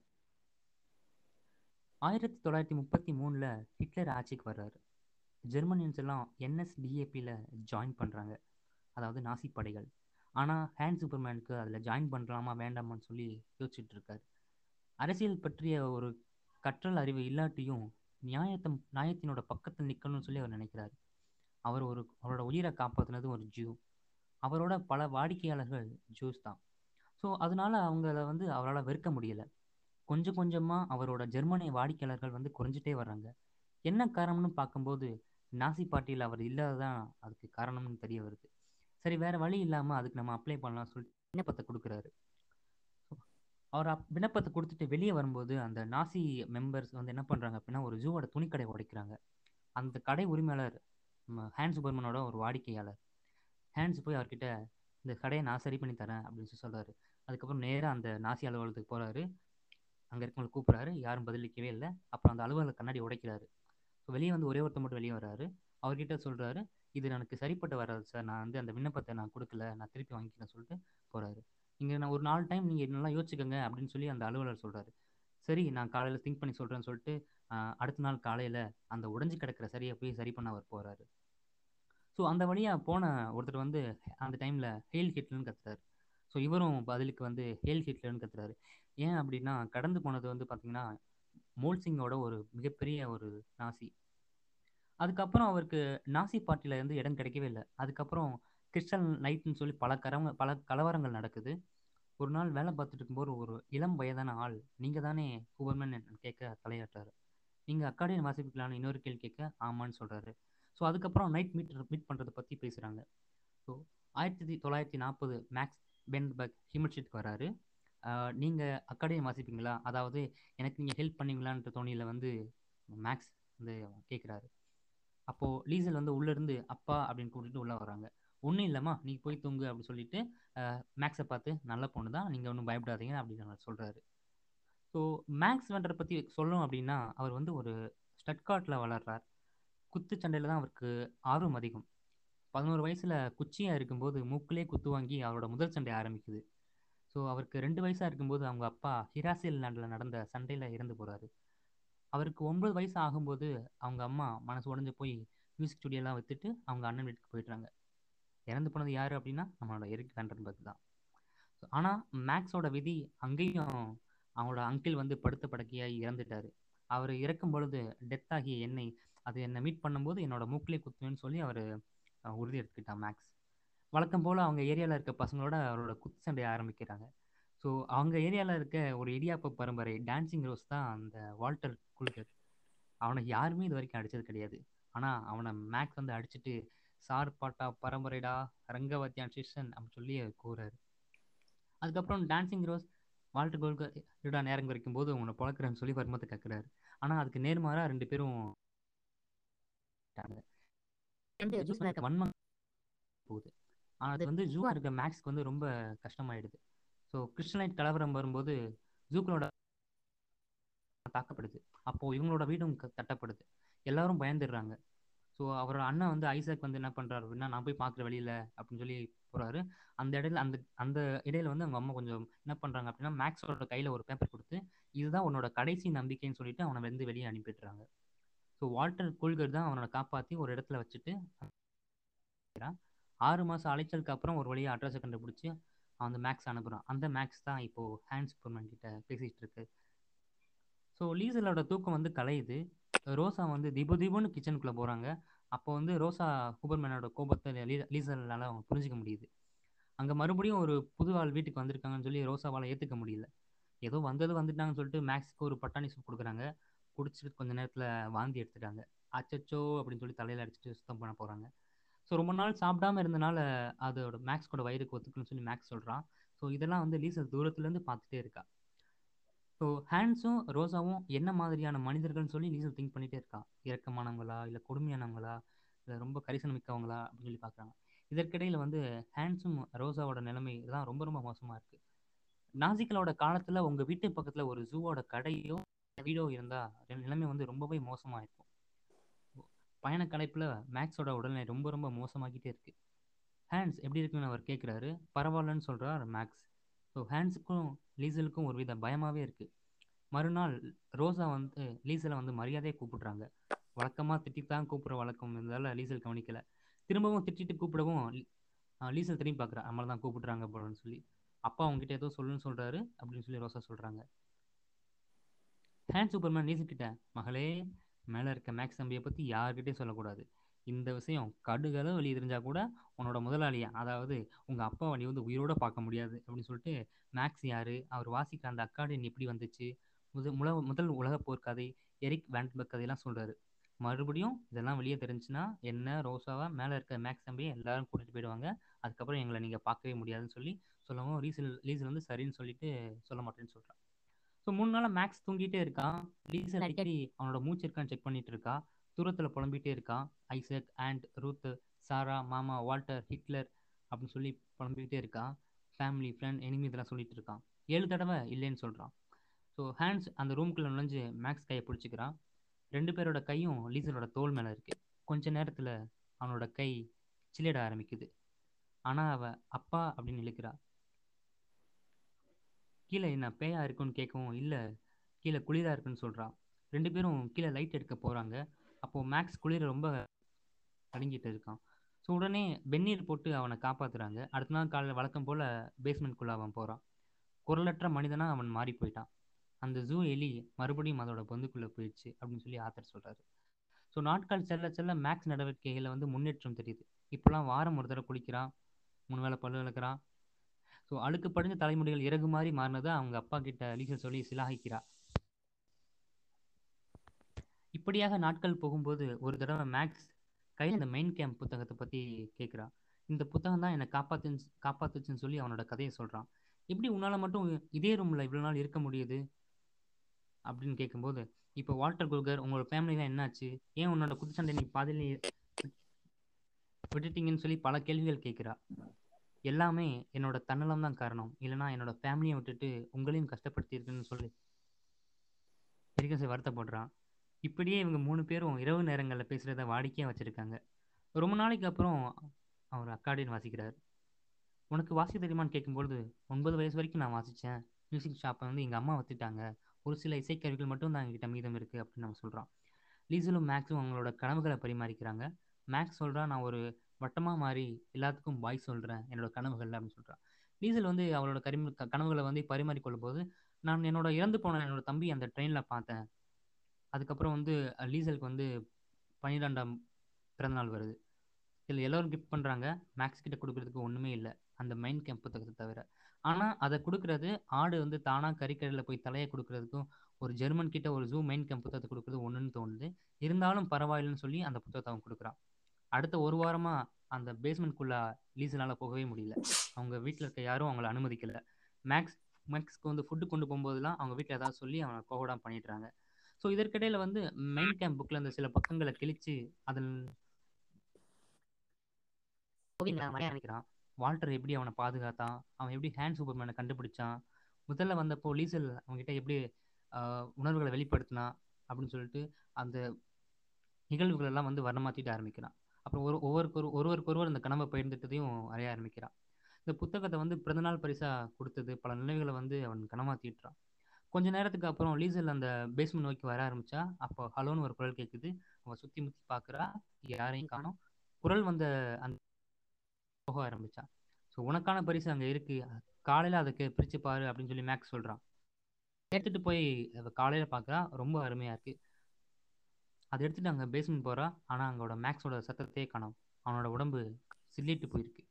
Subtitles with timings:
[2.02, 4.76] ஆயிரத்தி தொள்ளாயிரத்தி முப்பத்தி மூணில் ஹிட்லர் ஆட்சிக்கு வர்றாரு.
[5.44, 7.32] ஜெர்மனியன்ஸ் எல்லாம் என்எஸ்டிஏபியில்
[7.70, 8.34] ஜாயின் பண்ணுறாங்க
[8.96, 9.88] அதாவது நாசி படைகள்.
[10.34, 13.26] ஆனால் ஹேண்ட் சூப்பர்மேனுக்கு அதில் ஜாயின் பண்ணலாமா வேண்டாமான்னு சொல்லி
[13.60, 14.22] யோசிச்சுட்டு இருக்காரு.
[14.98, 16.08] அரசியல் பற்றிய ஒரு
[16.64, 17.84] கற்றல் அறிவு இல்லாட்டியும்
[18.22, 20.94] நியாயத்தை நியாயத்தினோட பக்கத்தில் நிற்கணும்னு சொல்லி அவர் நினைக்கிறார்.
[21.64, 23.68] அவர் ஒரு அவரோட உயிரை காப்பாற்றினது ஒரு ஜூ.
[24.42, 25.86] அவரோட பல வாடிக்கையாளர்கள்
[26.20, 26.58] ஜூஸ் தான்.
[27.22, 29.46] ஸோ அதனால அவங்கள வந்து அவரால் வெறுக்க முடியலை.
[30.08, 33.28] கொஞ்சம் கொஞ்சமாக அவரோட ஜெர்மனிய வாடிக்கையாளர்கள் வந்து குறைஞ்சிட்டே வர்றாங்க.
[33.84, 35.08] என்ன காரணம்னு பார்க்கும்போது
[35.52, 38.46] நாசி பார்ட்டியில் அவர் இல்லாததான் அதுக்கு காரணம்னு தெரிய வருது.
[39.04, 42.08] சரி வேற வழி இல்லாமல் அதுக்கு நம்ம அப்ளை பண்ணலாம் சொல்லி விண்ணப்பத்தை கொடுக்குறாரு.
[43.72, 46.22] அவர் அப் விண்ணப்பத்தை கொடுத்துட்டு வெளியே வரும்போது அந்த நாசி
[46.56, 49.14] மெம்பர்ஸ் வந்து என்ன பண்ணுறாங்க அப்படின்னா ஒரு ஜூவோட துணிக்கடை உடைக்கிறாங்க.
[49.76, 50.76] அந்த கடை உரிமையாளர்
[51.28, 52.98] நம்ம ஹேண்ட் சூப்பர்மனோட ஒரு வாடிக்கையாளர்.
[53.74, 54.46] ஹேண்ட்ஸ் போய் அவர்கிட்ட
[55.04, 56.92] இந்த கடையை நான் சரி பண்ணி தரேன் அப்படின்னு சொல்லி சொல்கிறாரு
[57.28, 59.22] அதுக்கப்புறம் நேராக அந்த நாசி அலுவலகத்துக்கு போகிறாரு
[60.12, 60.92] அங்கே இருக்கவங்களை கூப்பிட்றாரு.
[61.06, 61.88] யாரும் பதிலளிக்கவே இல்லை.
[62.14, 63.46] அப்புறம் அந்த அலுவலக கண்ணாடி உடைக்கிறாரு.
[64.08, 65.46] வெளியே வந்து ஒரே ஒருத்தர் மட்டும் வெளியே வராரு
[65.86, 66.60] அவர்கிட்ட சொல்கிறாரு
[66.98, 68.26] இது எனக்கு சரிப்பட்டு வராது சார்.
[68.30, 69.64] நான் வந்து அந்த விண்ணப்பத்தை நான் கொடுக்கல.
[69.80, 70.76] நான் திருப்பி வாங்கிக்கிறேன் சொல்லிட்டு
[71.14, 71.40] போகிறாரு
[71.80, 74.90] இங்கே நான் ஒரு நாலு டைம் நீங்கள் நல்லா யோசிச்சுக்கோங்க அப்படின்னு சொல்லி அந்த அலுவலர் சொல்கிறாரு
[75.48, 77.12] சரி நான் காலையில் திங்க் பண்ணி சொல்கிறேன்னு சொல்லிட்டு
[77.82, 78.62] அடுத்த நாள் காலையில்
[78.94, 81.04] அந்த உடஞ்சி கிடக்கிற சரியை போய் சரி பண்ண அவர் போகிறாரு
[82.18, 83.80] ஸோ அந்த வழியாக போன ஒருத்தர் வந்து
[84.24, 85.80] அந்த டைமில் ஹெயில் ஹிட்லர்னு கத்துறாரு.
[86.32, 88.54] ஸோ இவரும் பதிலுக்கு வந்து ஹேல் ஹிட்லர்னு கத்துறாரு.
[89.06, 90.84] ஏன் அப்படின்னா கடந்து போனது வந்து பார்த்தீங்கன்னா
[91.62, 93.28] மோல்சிங்கோட ஒரு மிகப்பெரிய ஒரு
[93.60, 93.88] நாசி.
[95.00, 95.80] அதுக்கப்புறம் அவருக்கு
[96.16, 97.64] நாசி பார்ட்டியில் இருந்து இடம் கிடைக்கவே இல்லை.
[97.82, 98.30] அதுக்கப்புறம்
[98.74, 101.52] கிறிஸ்டல் நைட்னு சொல்லி பல கரவங்க பல கலவரங்கள் நடக்குது.
[102.20, 107.10] ஒரு நாள் வேலை பார்த்துட்டு இருக்கும்போது ஒரு இளம் வயதான ஆள் நீங்கள் தானே கூபர்மேன் கேட்க தலையாட்டார்
[107.68, 110.32] நீங்கள் அக்காடியன் வாசிப்பிக்கலான்னு இன்னொரு கேள்வி கேட்க ஆமான்னு சொல்கிறாரு
[110.80, 113.00] ஸோ அதுக்கப்புறம் நைட் மீட் மீட் பண்ணுறதை பற்றி பேசுகிறாங்க
[113.64, 113.72] ஸோ
[114.14, 117.48] ஆயிரத்தி தொள்ளாயிரத்தி நாற்பது மேக்ஸ் பென்பர்க் ஹிமட்ஷீட்டுக்கு வராரு.
[118.42, 120.20] நீங்கள் அக்காடியன் வாசிப்பீங்களா அதாவது
[120.56, 122.30] எனக்கு நீங்கள் ஹெல்ப் பண்ணுவீங்களான்ற தோணியில் வந்து
[122.88, 123.74] மேக்ஸ் வந்து
[124.10, 124.48] கேட்குறாரு
[125.28, 128.06] அப்போது லீசல் வந்து உள்ளேருந்து அப்பா அப்படின்னு கூட்டிகிட்டு உள்ளே வராங்க
[128.42, 130.18] ஒன்றும் இல்லைம்மா நீ போய் தூங்கு அப்படின்னு சொல்லிட்டு
[131.02, 134.00] மேக்ஸை பார்த்து நல்ல பொண்ணு தான் நீங்கள் ஒன்றும் பயப்படாதீங்க அப்படின்னு சொல்கிறாரு
[134.94, 135.00] ஸோ
[135.42, 137.72] மேக்ஸ் வெண்டரை பற்றி சொல்லணும் அப்படின்னா அவர் வந்து ஒரு
[138.20, 139.24] ஸ்டட்காட்டில் வளர்றார்.
[139.92, 140.88] குத்துச்சண்டையில் தான் அவருக்கு
[141.32, 141.84] ஆர்வம் அதிகம்.
[142.54, 146.40] பதினோரு வயசில் குச்சியாக இருக்கும்போது மூக்கிலே குத்து வாங்கி அவரோட முதல் சண்டை ஆரம்பிக்குது.
[147.14, 151.28] ஸோ அவருக்கு ரெண்டு வயசாக இருக்கும்போது அவங்க அப்பா ஹிராசியல் நாட்டில் நடந்த சண்டையில் இறந்து போகிறாரு
[152.12, 153.48] அவருக்கு ஒன்பது வயசு ஆகும்போது
[153.84, 155.14] அவங்க அம்மா மனசு உடஞ்சி போய்
[155.58, 157.66] மியூசிக் ஸ்டுடியோலாம் விற்றுட்டு அவங்க அண்ணன் வீட்டுக்கு போயிடுறாங்க.
[158.46, 160.78] இறந்து போனது யார் அப்படின்னா நம்மளோட எரிக் வேண்டன்பர்க் தான்.
[161.78, 162.94] ஆனால் மேக்ஸோட விதி
[163.26, 163.74] அங்கேயும்
[164.36, 166.48] அவங்களோட அங்கிள் வந்து படுத்த படுக்கையாகி இறந்துட்டார்.
[166.90, 168.86] அவர் இறக்கும் பொழுது டெத் ஆகிய என்னை
[169.26, 171.62] அது என்னை மீட் பண்ணும்போது என்னோட மூக்கிலே குத்துவேன்னு சொல்லி அவர்
[172.24, 173.26] உறுதி எடுத்துக்கிட்டான் மேக்ஸ்.
[173.92, 177.06] வழக்கம் போல் அவங்க ஏரியாவில் இருக்க பசங்களோட அவரோட குத்து சண்டையை ஆரம்பிக்கிறாங்க.
[177.60, 182.28] ஸோ அவங்க ஏரியாவில் இருக்க ஒரு இடியாப்ப பரம்பரை டான்சிங் ரோஸ் தான் அந்த வால்டர் குல்கர்
[183.00, 184.56] அவனை யாருமே இது வரைக்கும் அடித்தது கிடையாது.
[184.94, 186.54] ஆனால் அவனை மேக்ஸ் வந்து அடிச்சுட்டு
[187.06, 188.34] சார் பாட்டா பரம்பரைடா
[188.76, 190.76] ரங்கவத்தியான் சிஷன் அப்படின்னு சொல்லி கூறாரு.
[191.82, 192.86] அதுக்கப்புறம் டான்சிங் ரோஸ்
[193.34, 196.66] வால்டர் கோல்கர் இருடா நேரம் குறைக்கும் போது உன்னை பழக்கிறேன்னு சொல்லி வருமத்தை கக்குறாரு.
[197.02, 198.36] ஆனால் அதுக்கு நேர்மாறாக ரெண்டு பேரும்
[202.06, 202.34] வன்மம்
[203.30, 203.50] போகுது.
[204.00, 205.64] அது வந்து ஜூவா இருக்க மேக்ஸ்க்கு வந்து ரொம்ப
[206.04, 206.58] கஷ்டமாயிடுது.
[207.14, 208.54] ஸோ கிறிஸ்டனைட் கலவரம் வரும்போது
[209.10, 209.44] ஜூக்களோட
[211.16, 211.58] தாக்கப்படுது.
[211.90, 213.42] அப்போது இவங்களோட வீடும் தட்டப்படுது
[213.86, 214.74] எல்லாரும் பயந்துடுறாங்க.
[215.38, 218.96] ஸோ அவரோட அண்ணன் வந்து ஐசக் வந்து என்ன பண்ணுறாரு அப்படின்னா நான் போய் பார்க்குற வழியில் அப்படின்னு சொல்லி
[219.32, 219.60] போகிறாரு
[220.02, 224.04] அந்த இடையில அந்த அந்த இடையில வந்து அவங்க அம்மா கொஞ்சம் என்ன பண்ணுறாங்க அப்படின்னா மேக்ஸோட கையில் ஒரு
[224.08, 224.58] பேப்பர் கொடுத்து
[225.00, 227.82] இதுதான் உன்னோட கடைசி நம்பிக்கைன்னு சொல்லிட்டு அவனை வந்து வெளியே அனுப்பிடுறாங்க.
[228.62, 231.14] ஸோ வால்டர் கோல்கர் தான் அவனோட காப்பாற்றி ஒரு இடத்துல வச்சுட்டு
[233.20, 235.48] ஆறு மாதம் அலைச்சலுக்கு அப்புறம் ஒரு வழியாக அட்ரஸை கண்டுபிடிச்சி
[236.00, 239.62] அந்த மேக்ஸ் அனுப்புகிறான் அந்த மேக்ஸ் தான் இப்போது ஹேண்ட் சூப்பர்மேன் கிட்ட பேசிகிட்டு இருக்கு.
[241.00, 242.58] ஸோ லீசலோட தூக்கம் வந்து கலையுது.
[243.20, 245.08] ரோசா வந்து தீப தீபம்னு கிச்சனுக்குள்ளே போகிறாங்க
[245.52, 246.26] அப்போ வந்து ரோசா
[246.60, 249.26] சூப்பர்மேனோட கோபத்தை லீ லீசலால் அவங்க புரிஞ்சிக்க முடியுது.
[249.98, 253.26] அங்கே மறுபடியும் ஒரு புது ஆள் வீட்டுக்கு வந்திருக்காங்கன்னு சொல்லி ரோசாவால் ஏற்றுக்க முடியல.
[253.82, 256.44] ஏதோ வந்தது வந்துட்டாங்கன்னு சொல்லிட்டு மேக்ஸுக்கு ஒரு பட்டாணி சூப் கொடுக்குறாங்க.
[256.98, 258.82] குடிச்சிட்டு கொஞ்ச நேரத்தில் வாந்தி எடுத்துட்டாங்க.
[259.18, 261.46] அச்சச்சோ அப்படின்னு சொல்லி தலையில் அடிச்சுட்டு சுத்தம் பண்ண போகிறாங்க
[262.10, 263.38] ஸோ ரொம்ப நாள் சாப்பிடாம இருந்தனால
[263.86, 266.04] அதோட மேக்ஸ்கோட வயிறுக்கு ஒத்துக்கணும்னு சொல்லி மேக்ஸ் சொல்கிறான்
[266.42, 268.42] ஸோ இதெல்லாம் வந்து லீசல் தூரத்துலேருந்து பார்த்துட்டே இருக்கா.
[269.60, 273.40] ஸோ ஹேண்ட்ஸும் ரோசாவும் என்ன மாதிரியான மனிதர்கள்னு சொல்லி லீசல் திங்க் பண்ணிகிட்டே இருக்கா.
[273.70, 275.34] இறக்கமானவங்களா இல்லை கொடுமையானவங்களா
[275.82, 277.72] இல்லை ரொம்ப கரிசனம் மிக்கவங்களா அப்படின்னு சொல்லி பார்க்குறாங்க.
[278.10, 278.80] இதற்கிடையில் வந்து
[279.16, 281.84] ஹேண்ட்ஸும் ரோசாவோட நிலைமை தான் ரொம்ப ரொம்ப மோசமாக இருக்குது
[282.54, 285.58] நாசிக்களோட காலத்தில் உங்கள் வீட்டு பக்கத்தில் ஒரு ஜூவோட கடையோ
[285.98, 286.70] வீடோ இருந்தால்
[287.04, 288.47] நிலைமை வந்து ரொம்பவே மோசமாக இருக்கும்.
[289.84, 292.76] பயண கலைப்பில் மேக்ஸோட உடல்நிலை ரொம்ப ரொம்ப மோசமாகிட்டே இருக்குது
[293.50, 296.40] ஹேண்ட்ஸ் எப்படி இருக்குன்னு அவர் கேட்குறாரு பரவாயில்லன்னு சொல்கிறார் மேக்ஸ்.
[296.96, 297.66] ஸோ ஹேண்ட்ஸுக்கும்
[298.02, 299.52] லீசலுக்கும் ஒரு வித பயமாகவே இருக்குது
[300.12, 300.54] மறுநாள்
[301.00, 303.24] ரோசா வந்து லீசலை வந்து மரியாதையை கூப்பிடுறாங்க.
[303.78, 306.42] வழக்கமாக திட்டித்தான் கூப்பிட்ற வழக்கம் இருந்தால லீசல் கவனிக்கலை.
[306.90, 308.04] திரும்பவும் திட்டிட்டு கூப்பிடவும்
[308.80, 310.98] லீசல் திரும்பி பார்க்குறா நம்மளை தான் கூப்பிடுறாங்க போலன்னு சொல்லி.
[311.44, 314.00] அப்பா அவங்ககிட்ட ஏதோ சொல்லுன்னு சொல்கிறாரு அப்படின்னு சொல்லி ரோசா சொல்கிறாங்க
[315.88, 316.86] ஹேண்ட் சூப்பர்மேன் லீசல் கிட்ட
[317.18, 317.44] மகளே
[318.14, 320.22] மேலே இருக்க மேக்ஸ் தம்பியை பற்றி யார்கிட்டையும் சொல்லக்கூடாது.
[320.66, 322.58] இந்த விஷயம் கடுகளவு வெளியே தெரிஞ்சால் கூட
[322.98, 324.16] உன்னோட முதலாளியை அதாவது
[324.48, 326.74] உங்கள் அப்பாவை நீ வந்து உயிரோட பார்க்க முடியாது அப்படின்னு சொல்லிட்டு
[327.18, 327.74] மேக்ஸ் யார்?
[327.94, 329.68] அவர் வாசிக்கிற அந்த அக்காடியன் எப்படி வந்துச்சு?
[330.14, 331.66] முத முல முதல் உலக போர்க்கதை
[332.06, 333.34] எரிக் வேண்ட்பர்க் கதையெல்லாம் சொல்கிறாரு
[333.80, 338.46] மறுபடியும் இதெல்லாம் வெளியே தெரிஞ்சுன்னா என்ன ரோசாவா மேலே இருக்க மேக்ஸ் தம்பியை எல்லாரும் கூட்டிகிட்டு போயிடுவாங்க.
[338.84, 340.52] அதுக்கப்புறம் எங்களை நீங்கள் பார்க்கவே முடியாதுன்னு சொல்லி
[340.88, 342.68] சொல்லவும் ரீசல் ரீசன் வந்து சரின்னு சொல்லிட்டு
[343.08, 343.77] சொல்ல மாட்டேன்னு சொல்கிறான்
[344.48, 345.96] ஸோ மூணு நாளாக மேக்ஸ் தூங்கிட்டே இருக்கான்
[346.30, 348.54] லீசல் அடிக்கடி அவனோட மூச்சு இருக்கான்னு செக் பண்ணிட்டு இருக்கா?
[348.98, 351.58] தூரத்தில் புலம்பிகிட்டே இருக்கான் ஐசக் ஆண்ட் ரூத்
[351.90, 353.48] சாரா மாமா வால்டர் ஹிட்லர்
[353.90, 355.32] அப்படின்னு சொல்லி புலம்பிக்கிட்டே இருக்கான்
[355.80, 358.92] ஃபேமிலி ஃப்ரெண்ட் எனிமி இதெல்லாம் சொல்லிட்டு இருக்கான் ஏழு தடவை இல்லைன்னு சொல்கிறான்
[359.58, 362.16] ஸோ ஹேண்ட்ஸ் அந்த ரூம்குள்ளே நுழைஞ்சு மேக்ஸ் கையை பிடிச்சிக்கிறான்
[362.72, 365.72] ரெண்டு பேரோட கையும் லீசலோட தோல் மேலே இருக்குது கொஞ்ச நேரத்தில்
[366.20, 366.70] அவனோட கை
[367.34, 368.06] சில்லிட ஆரம்பிக்குது.
[368.84, 370.52] ஆனால் அவ அப்பா அப்படின்னு இழுக்கிறா
[372.90, 374.60] கீழே என்ன பேயா இருக்குன்னு கேட்கவும் இல்லை
[375.24, 376.34] கீழே குளிராக இருக்குன்னு சொல்கிறான்
[376.72, 378.34] ரெண்டு பேரும் கீழே லைட் எடுக்க போகிறாங்க
[378.82, 379.86] அப்போது மேக்ஸ் குளிர ரொம்ப
[380.92, 381.58] அடங்கிட்டு இருக்கான்.
[382.04, 385.44] ஸோ உடனே வெந்நீர் போட்டு அவனை காப்பாற்றுறாங்க அடுத்த நாள் காலையில் வழக்கம் போல்
[385.84, 386.82] பேஸ்மெண்ட்குள்ளே அவன் போகிறான்
[387.46, 389.10] குரலற்ற மனிதனாக அவன் மாறி போயிட்டான்.
[389.62, 393.20] அந்த ஜூ எலி மறுபடியும் அதோட பந்துக்குள்ளே போயிடுச்சு அப்படின்னு சொல்லி ஆத்தர் சொல்கிறாரு
[393.94, 396.82] ஸோ நாட்கள் செல்ல செல்ல மேக்ஸ் நடவடிக்கைகளில் வந்து முன்னேற்றம் தெரியுது.
[397.14, 398.50] இப்போலாம் வாரம் ஒரு தடவை குளிக்கிறான்.
[399.08, 399.98] மூணு வேளை பல்லு விளக்குறான்.
[400.90, 404.78] ஸோ அழுக்கு படிஞ்ச தலைமுடிகள் இறகு மாதிரி மாறினதை அவங்க அப்பா கிட்ட லீசல் சொல்லி சிலாகிக்கிறா
[407.74, 410.06] இப்படியாக நாட்கள் போகும்போது ஒரு தடவை மேக்ஸ்
[410.58, 411.98] கையில் இந்த மெயின் கேம்ப் புத்தகத்தை பற்றி
[412.38, 412.66] கேட்குறா
[413.08, 414.30] இந்த புத்தகம் தான் என்னை காப்பாத்து
[414.64, 416.26] காப்பாத்துச்சுன்னு சொல்லி அவனோட கதையை சொல்கிறான்
[416.68, 419.18] எப்படி உன்னால் மட்டும் இதே ரூமில் இவ்வளோ நாள் இருக்க முடியுது?
[420.44, 421.22] அப்படின்னு கேட்கும்போது
[421.52, 423.48] இப்போ வால்டர் குல்கர் உங்களோட ஃபேமிலியில் என்னாச்சு?
[423.72, 425.06] ஏன் உன்னோட குத்துச்சண்டை நீ பாதிலே
[426.92, 428.52] விட்டுட்டீங்கன்னு சொல்லி பல கேள்விகள் கேட்குறா
[429.50, 431.30] எல்லாமே என்னோட தன்னலம் தான் காரணம்.
[431.44, 434.28] இல்லைனா என்னோட ஃபேமிலியை விட்டுட்டு உங்களையும் கஷ்டப்படுத்தியிருக்குன்னு சொல்லி.
[435.98, 436.88] எரிகசை வருத்தப்படுறான்
[437.44, 440.56] இப்படியே இவங்க மூணு பேரும் இரவு நேரங்களில் பேசுகிறத வாடிக்கையாக வச்சுருக்காங்க.
[441.14, 442.00] ரொம்ப நாளைக்கு அப்புறம்
[442.72, 443.76] அவர் அக்காடியன் வாசிக்கிறார்.
[444.70, 445.98] உனக்கு வாசிக்க தெரியுமான்னு கேட்கும்பொழுது
[446.32, 449.42] ஒன்பது வயசு வரைக்கும் நான் வாசித்தேன் மியூசிக் ஷாப்பை வந்து எங்கள் அம்மா வச்சுட்டாங்க
[449.86, 452.48] ஒரு சில இசைக்கருவிகள் மட்டும் தான் எங்கிட்ட மீதம் இருக்குது அப்படின்னு நம்ம சொல்கிறோம்
[453.10, 455.24] லீசலும் மேக்ஸும் அவங்களோட கனவுகளை பரிமாறிக்கிறாங்க.
[455.68, 456.60] மேக்ஸ் சொல்கிறா நான் ஒரு
[457.02, 460.22] வட்டமாக மாறி எல்லாத்துக்கும் பாய் சொல்கிறேன் என்னோட கனவுகள் அப்படின்னு சொல்கிறான்
[460.62, 463.20] லீசல் வந்து அவளோட கரிம கனவுகளை வந்து பரிமாறிக்கொள்ளும் போது
[463.64, 466.04] நான் என்னோட இறந்து போன என்னோட தம்பி அந்த ட்ரெயினில் பார்த்தேன்.
[466.92, 467.54] அதுக்கப்புறம் வந்து
[467.92, 468.46] லீசலுக்கு வந்து
[469.22, 469.72] பன்னிரெண்டாம்
[470.38, 470.94] பிறந்தநாள் வருது.
[471.68, 472.66] இதில் எல்லோரும் கிஃப்ட் பண்ணுறாங்க
[473.00, 474.32] மேக்ஸ் கிட்ட கொடுக்குறதுக்கு ஒன்றுமே இல்லை.
[474.60, 475.80] அந்த மைண்ட் கேம்ப் புத்தகத்தை தவிர.
[476.24, 477.30] ஆனால் அதை கொடுக்குறது
[477.60, 479.86] ஆடு வந்து தானாக கறிக்கடையில் போய் தலையை கொடுக்குறதுக்கும்
[480.24, 482.88] ஒரு ஜெர்மன் கிட்ட ஒரு ஜூ மைண்ட் கேம்ப் புத்தகத்தை கொடுக்குறது ஒன்றுன்னு தோணுது.
[483.26, 485.38] இருந்தாலும் பரவாயில்லைன்னு சொல்லி அந்த புத்தகத்தை அவன் கொடுக்குறான்.
[485.96, 488.00] அடுத்த ஒரு வாரமாக அந்த பேஸ்மெண்ட்குள்ளே
[488.40, 489.34] லீசனால் போகவே முடியல.
[489.78, 491.40] அவங்க வீட்டில் இருக்க யாரும் அவங்கள அனுமதிக்கலை.
[491.84, 495.86] மேக்ஸ் மேக்ஸ்க்கு வந்து ஃபுட்டு கொண்டு போகும்போதெல்லாம் அவங்க வீட்டில் ஏதாவது சொல்லி அவனை போகடாம பண்ணிடுறாங்க.
[496.42, 497.20] ஸோ இதற்கிடையில் வந்து
[497.56, 499.34] மெயின் கேம்ப் புக்கில் அந்த சில பக்கங்களை கிழிச்சு
[499.70, 499.90] அதில்
[503.26, 503.64] ஆரம்பிக்கிறான்
[503.98, 505.36] வால்டர் எப்படி அவனை பாதுகாத்தான்?
[505.60, 507.16] அவன் எப்படி ஹேண்ட் சூப்பர்மேனை கண்டுபிடிச்சான்?
[507.68, 509.36] முதல்ல வந்தப்போ லீசல் அவங்ககிட்ட எப்படி
[510.40, 511.34] உணர்வுகளை வெளிப்படுத்தினான்?
[511.68, 512.20] அப்படின்னு சொல்லிட்டு
[512.62, 512.76] அந்த
[513.90, 515.54] நிகழ்வுகள் எல்லாம் வந்து வர்ணமாத்திட்டு ஆரம்பிக்கிறான்.
[515.88, 519.14] அப்புறம் ஒரு ஒவ்வொருக்கொரு ஒருவருக்கு ஒருவர் அந்த கனவை பகிர்ந்துட்டதையும் வரைய ஆரம்பிக்கிறான்.
[519.66, 523.56] இந்த புத்தகத்தை வந்து பிறந்தநாள் பரிசாக கொடுத்தது பல நினைவுகளை வந்து அவன் கனமாத்திட்டுறான்
[524.12, 528.28] கொஞ்ச நேரத்துக்கு அப்புறம் லீசல் அந்த பேஸ்மெண்ட் நோக்கி வர ஆரம்பிச்சா அப்போ ஹலோன்னு ஒரு குரல் கேட்குது
[528.64, 529.64] அவன் சுற்றி முற்றி பார்க்குறா
[530.14, 530.76] யாரையும் காணும்.
[531.24, 531.64] குரல் வந்த
[532.04, 532.16] அந்த
[533.28, 533.90] போக ஆரம்பிச்சான்
[534.34, 535.56] ஸோ உனக்கான பரிசு அங்கே இருக்கு.
[536.08, 538.20] காலையில் அதுக்கு பிரித்து பாரு அப்படின்னு சொல்லி மேக்ஸ் சொல்கிறான்
[539.12, 539.62] எடுத்துட்டு போய்
[540.20, 541.78] காலையில் பார்க்குறா ரொம்ப அருமையாக இருக்குது
[543.12, 546.14] அதை எடுத்துட்டு அங்கே பேஸ்மெண்ட் போகிறா ஆனால் அங்கோட மேக்ஸோட சத்தத்தையே காணும்.
[546.46, 547.00] அவனோட உடம்பு
[547.54, 548.22] சில்லிட்டு போயிருக்கு.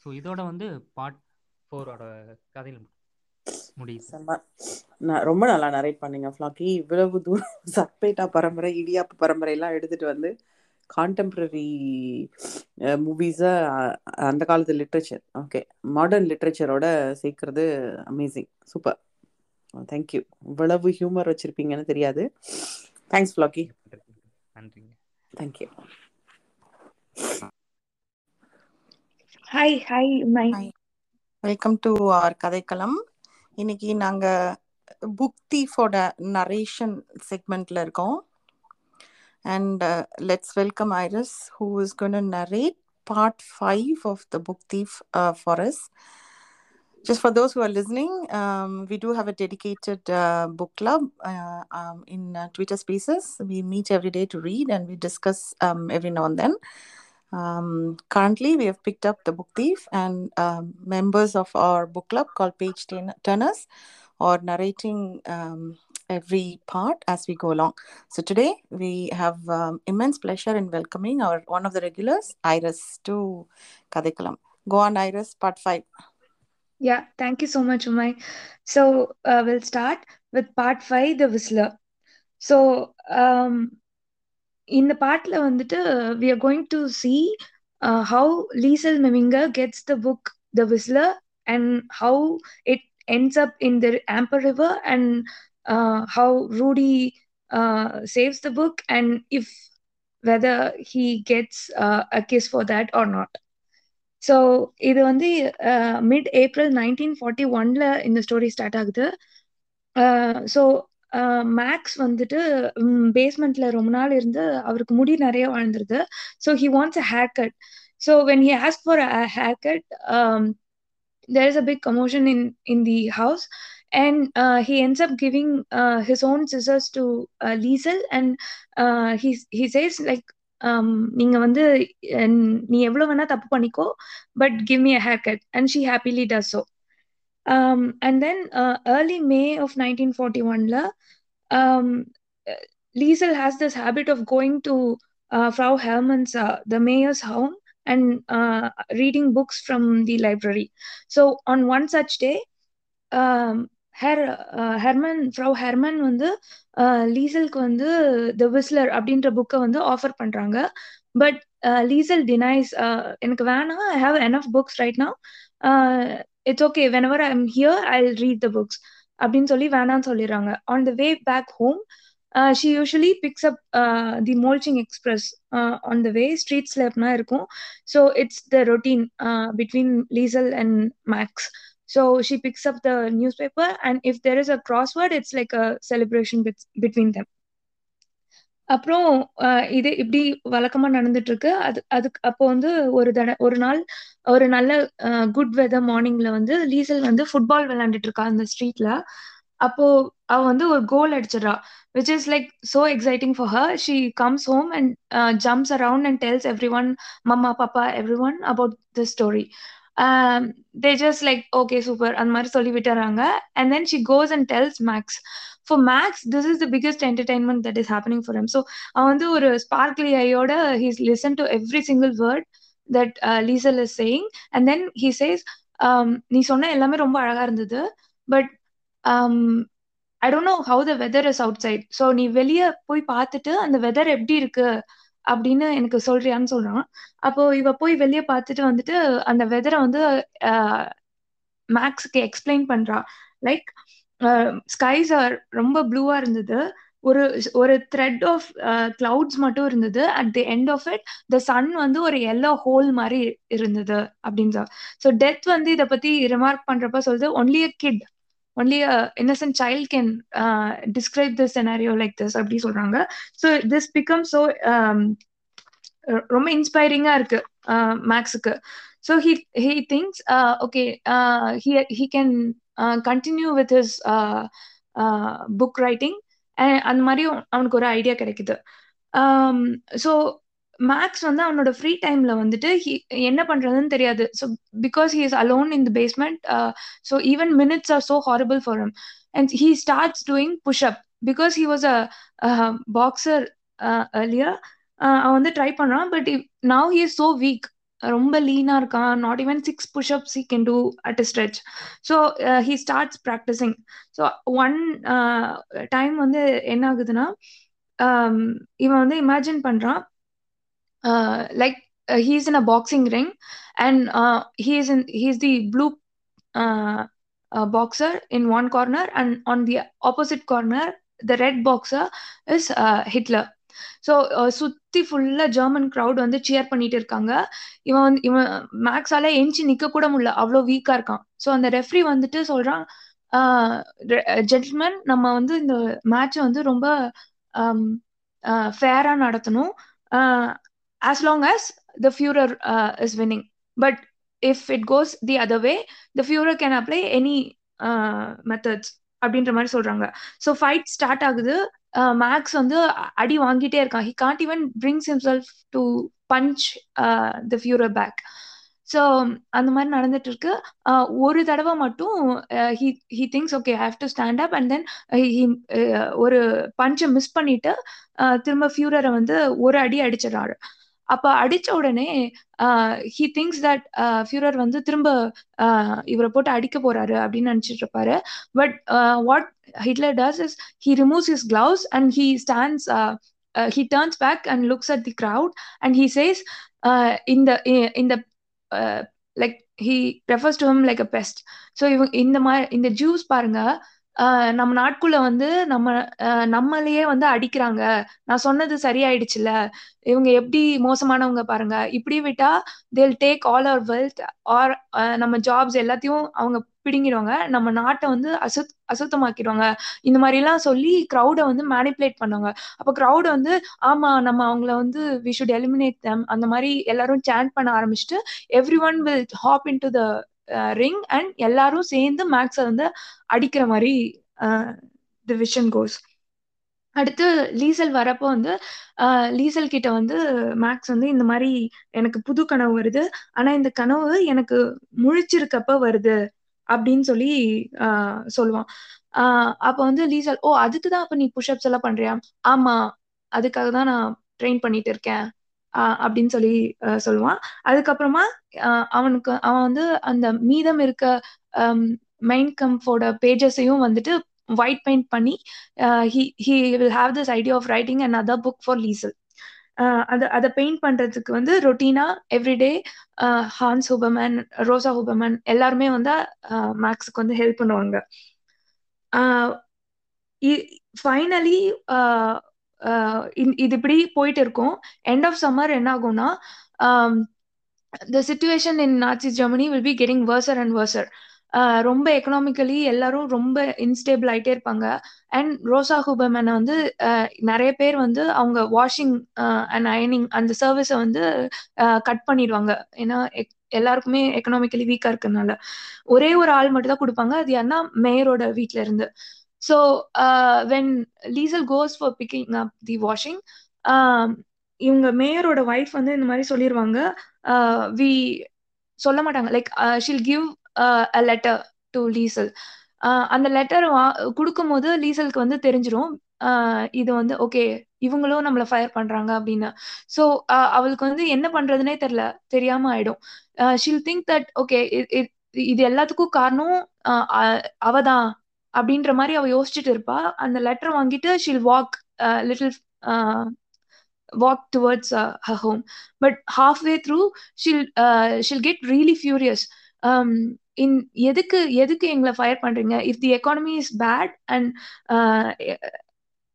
[0.00, 0.66] ஸோ இதோட வந்து
[0.96, 1.20] பார்ட்
[1.66, 2.02] ஃபோரோட
[2.56, 2.80] கதையில்
[3.80, 4.18] முடியுது.
[5.08, 6.66] நான் ரொம்ப நல்லா நரேட் பண்ணீங்க ஃப்ளாக்கி.
[6.82, 10.30] இவ்வளவு தூரம் சப்பேட்டா பரம்பரை இடியாப்பு பரம்பரை எல்லாம் எடுத்துட்டு வந்து
[10.90, 11.66] கான்டெம்பரரி
[13.04, 13.52] மூவிஸை
[14.28, 15.60] அந்த காலத்து லிட்ரேச்சர் ஓகே
[15.96, 16.86] மாடர்ன் லிட்ரேச்சரோட
[17.22, 17.64] சேர்க்கறது
[18.10, 18.98] அமேசிங் சூப்பர்
[19.92, 20.20] தேங்க்யூ
[20.50, 22.24] இவ்வளவு ஹியூமர் வச்சுருப்பீங்கன்னு தெரியாது.
[23.14, 23.62] தேங்க்ஸ் ஃப்ளாக்கி
[24.56, 24.90] நன்றிங்க.
[25.40, 25.66] Thank you
[29.52, 30.72] hi hi my
[31.40, 32.96] welcome to our Kathaikalam.
[33.54, 34.26] இன்னைக்கு நாங்க
[35.20, 35.96] புக் தீஃபோட
[36.38, 36.96] நரேஷன்
[37.30, 38.16] செக்மெண்ட்ல இருக்கோம்.
[39.54, 44.40] And uh, let's welcome Iris, who is going to narrate part five of the
[47.04, 51.02] Just for those who are listening, um, we do have a dedicated uh, book club
[51.70, 53.36] um, in Twitter Spaces.
[53.40, 56.54] We meet every day to read and we discuss um, every now and then.
[58.08, 60.32] currently, we have picked up the book thief, and
[60.96, 62.86] members of our book club called Page
[63.22, 63.66] Turners
[64.18, 65.20] are narrating
[66.08, 67.74] every part as we go along.
[68.08, 72.98] So today we have um, immense pleasure in welcoming our one of the regulars, Iris,
[73.04, 73.46] to
[73.90, 74.36] Kadikalam.
[74.66, 75.82] Go on, Iris, part five.
[76.84, 78.22] Yeah, thank you so much, Umay.
[78.64, 79.98] So uh, we'll start
[80.32, 81.78] with part five, the Whistler.
[82.38, 83.72] So um,
[84.78, 85.80] in the part வந்துட்டு
[86.22, 87.20] we are going to see
[87.86, 88.24] uh, how
[88.62, 90.22] Liesel Meminger gets the book
[90.58, 91.10] The Whistler
[91.54, 92.14] and how
[92.74, 92.80] it
[93.16, 95.26] ends up in the Amper River and
[95.74, 97.14] uh, how Rudy
[97.60, 99.48] uh, saves the book and if
[100.28, 100.56] whether
[100.92, 103.30] he gets uh, a kiss for that or not.
[104.26, 104.36] So
[104.90, 105.28] இது வந்து
[106.12, 109.06] mid April nineteen forty ஒன்ல இந்த story start ஆகுது.
[110.54, 110.62] So
[111.60, 112.38] Max வந்துட்டு
[113.16, 116.00] பேஸ்மெண்ட்ல ரொம்ப நாள் இருந்து அவருக்கு முடி நிறைய வாழ்ந்துருது
[116.46, 117.54] so he wants a hair cut
[118.06, 119.84] so when he ask for a hair cut
[121.28, 123.44] there is a big commotion in in the house.
[123.92, 127.02] And uh, he ends up giving uh, his own scissors to
[127.40, 128.36] uh, Liesel and
[128.76, 130.24] uh, he he says like
[131.20, 131.62] நீங்க வந்து
[132.72, 133.86] நீ எவ்வளவு வேணா தப்பு பண்ணிக்கோ
[134.42, 136.62] but give me a hair cut and she happily does so
[138.06, 138.42] and then
[138.96, 140.78] early May of nineteen forty ஒன்ல
[142.96, 144.76] Liesel has this habit of going to
[145.56, 146.34] Frau Hermann's
[146.74, 147.52] the mayor's home
[147.86, 150.72] and uh, reading books from the library.
[151.08, 152.40] So on one such day,
[153.12, 154.22] um, her
[154.84, 156.28] Hermann Frau Hermann வந்து
[157.16, 157.88] லீசலுக்கு வந்து
[158.42, 160.58] the whistler அப்படின்ற புக்கை வந்து offer பண்றாங்க.
[161.22, 161.40] But
[161.90, 162.70] Liesel denies
[163.24, 165.14] எனக்கு வேணாம் I have enough books right now
[166.50, 168.80] it's okay whenever I am here I read the books
[169.18, 170.50] அப்படின்னு சொல்லி வேணாம்னு சொல்லிடுறாங்க.
[170.72, 171.80] On the way back home
[172.60, 173.58] she usually picks up
[174.28, 175.26] the Molching Express
[175.90, 177.44] on the way ஸ்ட்ரீட்ஸ்ல எப்படின்னா இருக்கும்.
[177.92, 179.04] So it's the routine
[179.60, 180.78] between Liesel and
[181.14, 181.46] Max
[181.88, 185.66] so she picks up the newspaper and if there is a crossword it's like a
[185.82, 187.26] celebration bet- between them
[188.68, 189.08] அப்புறம்
[189.70, 190.20] இது இப்படி
[190.54, 193.80] வழக்கமா நடந்துட்டு இருக்கு அது அதுக்கு அப்போ வந்து ஒரு தட ஒரு நாள்
[194.26, 194.70] ஒரு நல்ல
[195.32, 198.88] குட் வெதர் மார்னிங்ல வந்து லீசல் வந்து ஃபுட்பால் விளையாண்டுட்டு இருக்கா அந்த ஸ்ட்ரீட்ல
[199.60, 199.86] அப்போ
[200.26, 201.54] அவ வந்து ஒரு goal அடிச்சிடறா
[201.94, 204.90] which is like so exciting for her she comes home and
[205.46, 206.88] jumps around and tells every one
[207.30, 209.44] mama papa every one about the story
[210.84, 213.22] they just like okay super அந்த மாதிரி சொல்லி விட்டுறாங்க
[213.54, 215.18] and then she goes and tells Max
[215.68, 218.60] for Max this is the biggest entertainment that is happening for him so
[218.94, 220.52] அவன் வந்து ஒரு sparkly ஐயோட
[220.82, 222.46] he's listen to every single word
[222.88, 223.16] that
[223.48, 225.44] Liesel is saying and then he says
[226.30, 227.80] நீ சொன்ன எல்லாமே ரொம்ப அழகா இருந்தது
[228.28, 228.50] but
[230.22, 234.10] I don't know how the weather is outside so நீ வெளியே போய் பார்த்துட்டு அந்த வெதர்
[234.14, 234.68] எப்படி இருக்கு
[235.26, 236.84] அப்படின்னு எனக்கு சொல்றியான்னு சொல்றான்.
[237.20, 240.00] அப்போ இவ போய் வெளியே பார்த்துட்டு வந்துட்டு அந்த வெதரை வந்து
[241.68, 242.98] மேக்ஸுக்கு எக்ஸ்பிளைன் பண்றா.
[243.42, 243.68] லைக்
[244.74, 246.58] ஸ்கைஸ் ஆர் ரொம்ப ப்ளூவா இருந்தது.
[247.04, 247.22] ஒரு
[247.54, 248.46] ஒரு த்ரெட் ஆஃப்
[249.00, 250.02] கிளவுட்ஸ் மட்டும் இருந்தது.
[250.20, 254.64] At the end of it the sun வந்து ஒரு எல்லோ ஹோல் மாதிரி இருந்தது அப்படின்னு
[255.02, 258.02] ஸோ டெத் வந்து இதை பத்தி ரிமார்க் பண்றப்ப சொல்லுது only a kid
[258.56, 258.78] only
[259.16, 260.10] innocent child can
[260.98, 262.96] describe the scenario like this அப்படி சொல்றாங்க.
[263.42, 264.40] ஸோ திஸ் பிகம் ஸோ
[266.28, 267.40] ரொம்ப இன்ஸ்பைரிங்கா இருக்கு
[268.12, 268.52] மேக்ஸுக்கு
[269.08, 269.32] so he
[269.64, 270.20] he thinks
[270.66, 270.84] okay
[271.64, 272.34] he he can
[273.08, 273.94] continue with his
[275.60, 276.18] book writing
[276.82, 278.54] அந்த மாதிரியும் அவனுக்கு ஒரு ஐடியா கிடைக்குது.
[280.04, 280.10] ஸோ
[280.90, 282.70] மேக்ஸ் வந்து அவனோட ஃப்ரீ டைம்ல வந்துட்டு
[283.30, 284.24] என்ன பண்றதுன்னு தெரியாது.
[284.40, 284.44] So
[284.86, 286.40] because he is alone in the basement
[287.10, 288.94] so even minutes are so horrible for him
[289.38, 291.98] and he starts doing push up because he was a
[293.00, 293.44] boxer
[294.22, 294.56] earlier
[295.00, 296.10] அவன் வந்து try பண்றான்.
[296.14, 296.28] But
[296.74, 297.66] now he is so weak
[298.00, 299.14] ரொம்ப லீனா இருக்கான்.
[299.26, 300.76] Not even six push ups he can do
[301.10, 301.58] at a stretch
[302.08, 302.16] so
[302.68, 303.74] he starts practising
[304.18, 304.22] so
[304.64, 304.76] one
[305.96, 306.42] time வந்து
[306.74, 307.26] என்ன ஆகுதுன்னா
[308.84, 310.02] இவன் வந்து இமேஜின் பண்றான்.
[311.62, 313.32] Like he's in a boxing ring
[313.78, 314.02] and
[314.66, 315.86] he's in he's the blue
[317.72, 319.76] boxer in one corner and on the
[320.10, 320.92] opposite corner
[321.26, 322.08] the red boxer
[322.56, 322.68] is
[323.14, 323.48] Hitler
[324.06, 324.12] so
[324.58, 327.32] சுத்தி ஃபுல்லா German crowd வந்து cheer பண்ணிட்டு இருக்காங்க.
[327.84, 328.48] இவன் வந்து இவன்
[328.86, 330.32] மேக்ஸால எஞ்சி நிக்க கூட முடியல.
[330.42, 331.22] அவ்வளோ வீக்கா இருக்கான்.
[331.44, 332.84] ஸோ அந்த ரெஃப்ரி வந்துட்டு சொல்றான்
[334.50, 336.86] ஜென்டில்மேன் நம்ம வந்து இந்த மேட்ச் வந்து ரொம்ப
[338.74, 339.72] ஃபேரா நடத்தணும்.
[341.12, 341.62] As long as
[342.04, 343.44] the Fuhrer uh, is winning.
[343.76, 343.96] But
[344.42, 345.78] if it goes the other way,
[346.18, 347.38] the Fuhrer can apply any
[347.80, 348.86] uh, methods.
[349.22, 350.06] அப்படின்ற மாதிரி சொல்றாங்க.
[350.44, 351.54] ஸோ ஃபைட் ஸ்டார்ட் ஆகுது.
[352.00, 352.78] Uh, மேக்ஸ் வந்து
[353.22, 354.06] அடி வாங்கிட்டே இருக்கான்.
[354.08, 355.82] He can't even brings himself to
[356.32, 356.64] punch
[357.52, 358.20] the Fuhrer back
[358.92, 359.02] so
[359.58, 360.52] அந்த மாதிரி நடந்துட்டு இருக்கு.
[360.90, 362.18] Uh, ஒரு தடவை மட்டும்
[363.18, 364.86] he thinks okay have to stand up and then
[366.24, 366.40] ஒரு
[366.82, 367.74] பஞ்சை மிஸ் பண்ணிட்டு
[368.22, 370.56] uh, திரும்ப ஃபியூரரை வந்து ஒரு அடி அடிச்சிடறாரு.
[371.08, 372.08] அப்ப அடிச்ச உடனே
[373.16, 373.84] ஹி திங்ஸ் தட்
[374.28, 375.08] ஃபியூரர் வந்து திரும்ப
[376.04, 378.16] இவரை போட்டு அடிக்க போறாரு அப்படின்னு நினைச்சிட்டு இருப்பாரு.
[378.52, 378.76] But
[379.30, 379.48] what
[379.86, 382.88] Hitler does is he removes his gloves and he stands
[383.76, 386.42] he turns back and looks at the crowd and he says
[387.34, 387.50] இந்த
[388.02, 388.14] இந்த
[389.36, 389.96] like he
[390.32, 391.40] refers to him like a pest
[391.80, 393.60] so இவங்க இந்த மாதிரி இந்த juice பாருங்க
[394.54, 395.88] நம்ம நாட்குள்ள வந்து நம்ம
[396.54, 397.82] நம்மளையே வந்து அடிக்கிறாங்க.
[398.24, 399.50] நான் சொன்னது சரியாயிடுச்சுல.
[400.06, 401.76] இவங்க எப்படி மோசமானவங்க பாருங்க.
[401.98, 402.50] இப்படி விட்டா
[402.92, 404.22] they'll take all our wealth
[404.58, 404.74] or
[405.18, 407.34] நம்ம ஜாப்ஸ் எல்லாத்தையும் அவங்க பிடுங்கிடுவாங்க.
[407.48, 409.66] நம்ம நாட்டை வந்து அசுத் அசுத்தமாக்கிடுவாங்க.
[410.02, 412.50] இந்த மாதிரி எல்லாம் சொல்லி க்ரௌடை வந்து மேனிப்புலேட் பண்ணுவாங்க.
[412.78, 413.52] அப்ப க்ரௌட் வந்து
[413.84, 418.18] ஆமா நம்ம அவங்கள வந்து வி ஷுட் எலிமினேட் தம் அந்த மாதிரி எல்லாரும் சேண்ட் பண்ண ஆரம்பிச்சுட்டு
[418.60, 420.02] every one will hop into the
[420.74, 422.86] ring and எல்லாரும் சேர்ந்து மேக்ஸை வந்து
[423.34, 423.92] அடிக்கிற மாதிரி
[425.28, 425.96] தி விஷன் கோஸ்
[426.96, 427.26] அடுத்து
[427.60, 428.52] லீசல் வரப்போ வந்து
[429.38, 430.16] லீசல் கிட்ட வந்து
[430.64, 431.50] மேக்ஸ் வந்து இந்த மாதிரி
[431.90, 433.02] எனக்கு புது கனவு வருது.
[433.34, 434.58] ஆனா இந்த கனவு எனக்கு
[435.04, 436.16] முழிச்சிருக்கப்ப வருது
[436.68, 437.30] அப்படின்னு சொல்லி
[438.36, 438.68] சொல்லுவான்.
[439.68, 442.12] அப்ப வந்து லீசல் ஓ அதுக்கு தான் அப்ப நீ புஷ்அப்ஸ் எல்லாம் பண்றியா?
[442.48, 442.74] ஆமா
[443.32, 444.08] அதுக்காக தான் நான்
[444.40, 445.26] ட்ரெயின் பண்ணிட்டு இருக்கேன்.
[446.04, 447.38] அப்படின்னு சொல்லி அஹ், சொல்லுவான்.
[447.68, 448.24] அதுக்கப்புறமா
[448.90, 451.06] அவனுக்கு அவன் வந்து அந்த மீதம் இருக்க
[452.24, 454.12] மெயின் கம்போட பேஜஸையும் வந்துட்டு
[454.58, 455.34] ஒயிட் பெயிண்ட் பண்ணி
[456.40, 459.14] he will have this idea of writing and other book for Liesel
[460.06, 462.72] அதை அதை பெயிண்ட் பண்றதுக்கு வந்து ரொட்டீனா எவ்ரிடே
[463.56, 464.36] ஹான்ஸ் ஹூபமேன்
[464.68, 466.12] ரோசா ஹூபமேன் எல்லாருமே வந்து
[466.84, 467.96] மேக்ஸுக்கு வந்து ஹெல்ப் பண்ணுவாங்க.
[470.96, 471.58] ஃபைனலி
[473.34, 476.28] இது இப்படி போயிட்டு இருக்கும் எண்ட் ஆஃப் சம்மர் என்ன ஆகும்னா
[478.10, 481.06] the situation in Nazi Germany will be getting worse and worse
[481.82, 485.00] ரொம்ப எக்கனாமிக்கலி எல்லாரும் ரொம்ப இன்ஸ்டேபிள் ஆயிட்டே இருப்பாங்க.
[485.28, 486.94] அண்ட் ரோசா ஹூபமேனை வந்து
[487.40, 489.14] நிறைய பேர் வந்து அவங்க வாஷிங்
[489.66, 492.72] அண்ட் அயனிங் அந்த சர்வீஸை வந்து கட் பண்ணிடுவாங்க.
[492.96, 495.56] ஏன்னா எக்- எல்லாருக்குமே எக்கனாமிக்கலி வீக்கா இருக்கிறதுனால
[496.04, 497.32] ஒரே ஒரு ஆள் மட்டும் தான் கொடுப்பாங்க.
[497.42, 499.12] அது ஏன்னா மேயரோட வீட்ல இருந்து.
[499.64, 499.76] So
[500.72, 500.90] when
[501.38, 503.40] Liesel goes for picking up the washing
[504.80, 506.98] இவங்க மேயரோட ஒய்ஃப் வந்து இந்த மாதிரி சொல்லிடுவாங்க
[508.00, 508.10] வி
[508.40, 508.46] uh,
[509.00, 509.50] சொல்ல மாட்டாங்க.
[509.56, 509.70] Like
[510.06, 510.44] she'll give
[511.16, 511.60] a letter
[511.94, 512.50] to Liesel
[513.34, 514.04] அந்த லெட்டர் வா
[514.38, 516.12] கொடுக்கும் போது லீசலுக்கு வந்து தெரிஞ்சிரும்.
[516.40, 517.64] Uh, இது வந்து ஓகே
[518.06, 519.68] இவங்களும் நம்மளை ஃபயர் பண்றாங்க அப்படின்னு.
[520.16, 520.22] ஸோ
[520.54, 522.24] uh, அவளுக்கு வந்து என்ன பண்றதுனே தெரியல.
[522.48, 523.20] தெரியாம ஆயிடும்.
[523.84, 524.80] ஷில் திங்க் தட் ஓகே
[525.72, 526.76] இது எல்லாத்துக்கும் காரணம்
[527.88, 528.26] அவதான்
[528.74, 530.18] அப்படின்ற மாதிரி அவ யோசிச்சுட்டு இருப்பா.
[530.36, 531.94] அந்த லெட்டர் வாங்கிட்டு she'll walk
[532.42, 532.74] little
[534.32, 535.14] walk towards
[535.48, 535.82] her home
[536.18, 537.20] but half way through
[537.64, 537.84] she'll
[538.42, 538.78] she'll she'll get
[539.22, 539.64] furious
[540.74, 542.94] in um, எதுக்கு எதுக்கு எங்களை ஃபயர் பண்றீங்க?
[543.10, 544.70] If the economy is bad and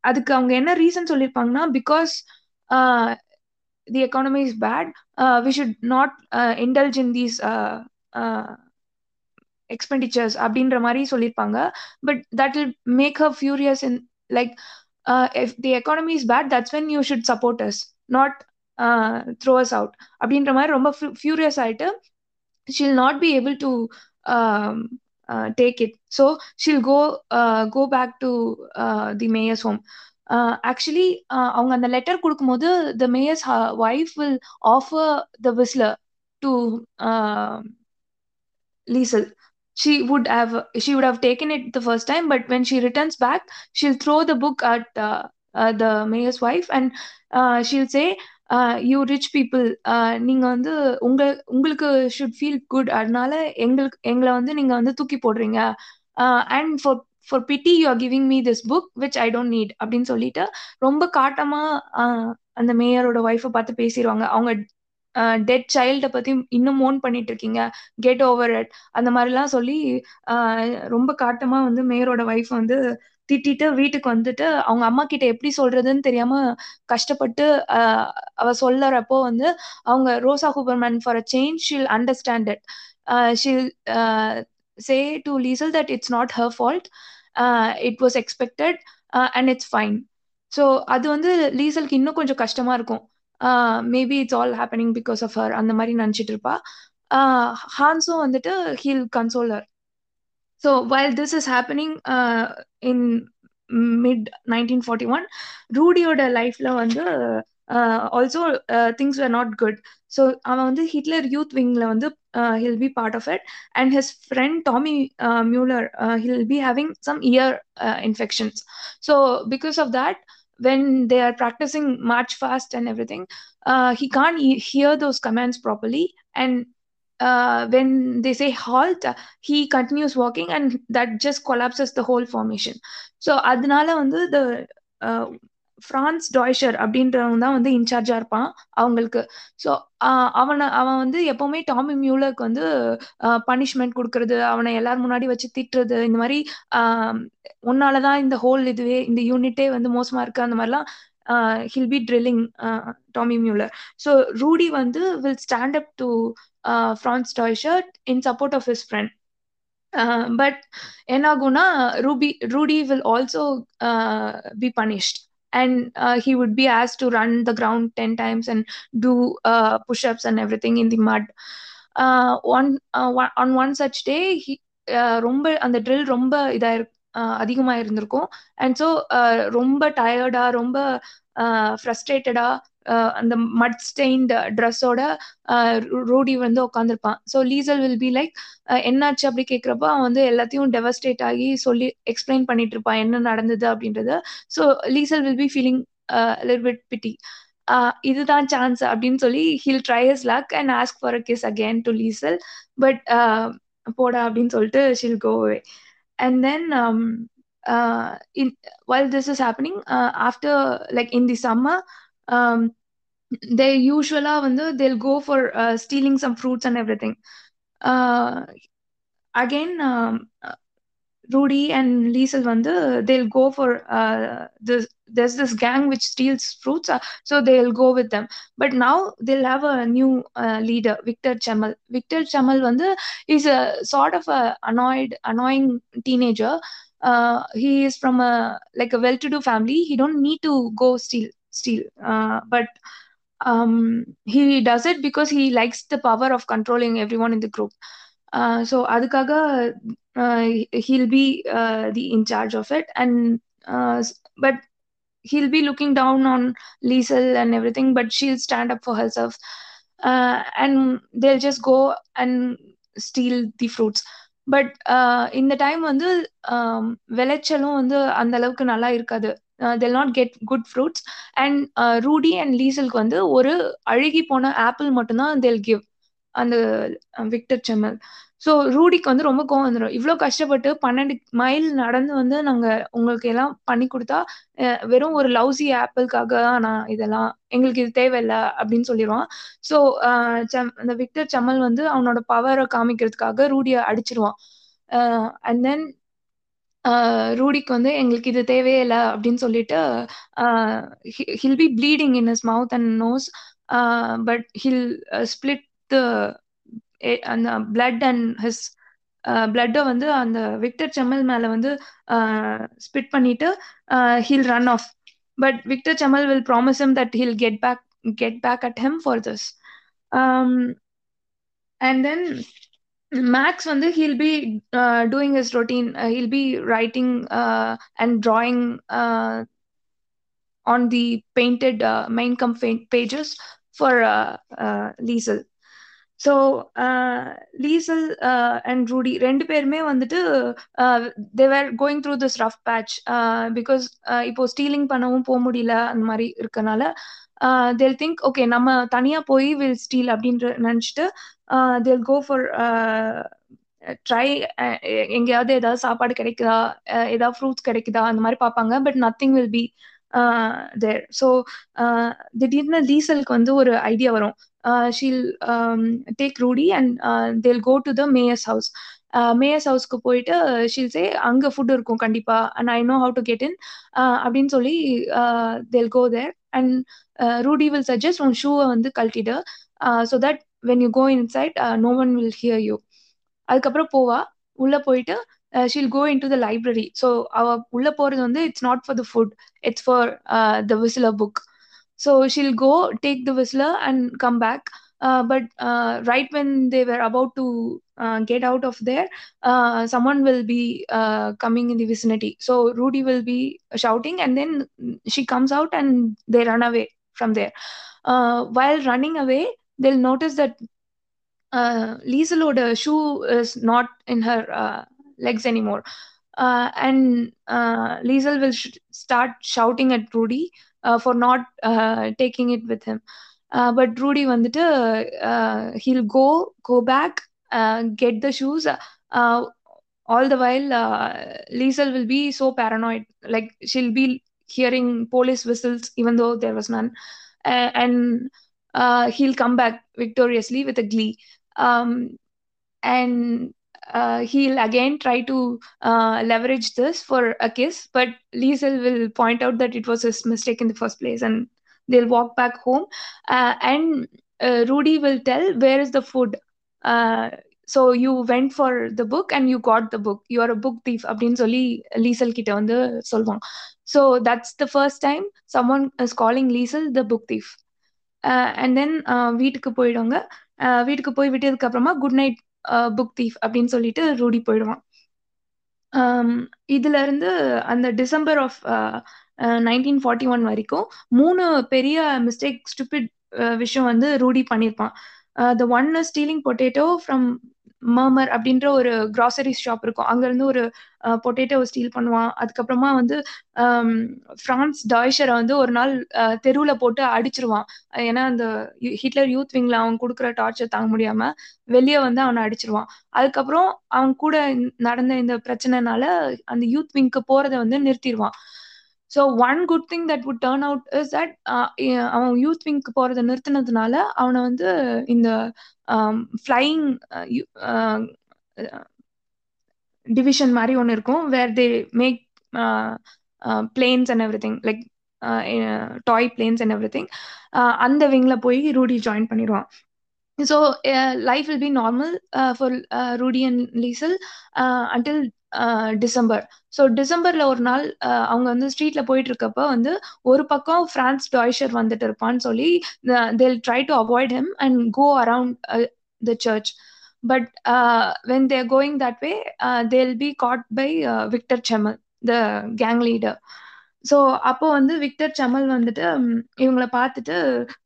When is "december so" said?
536.03-536.81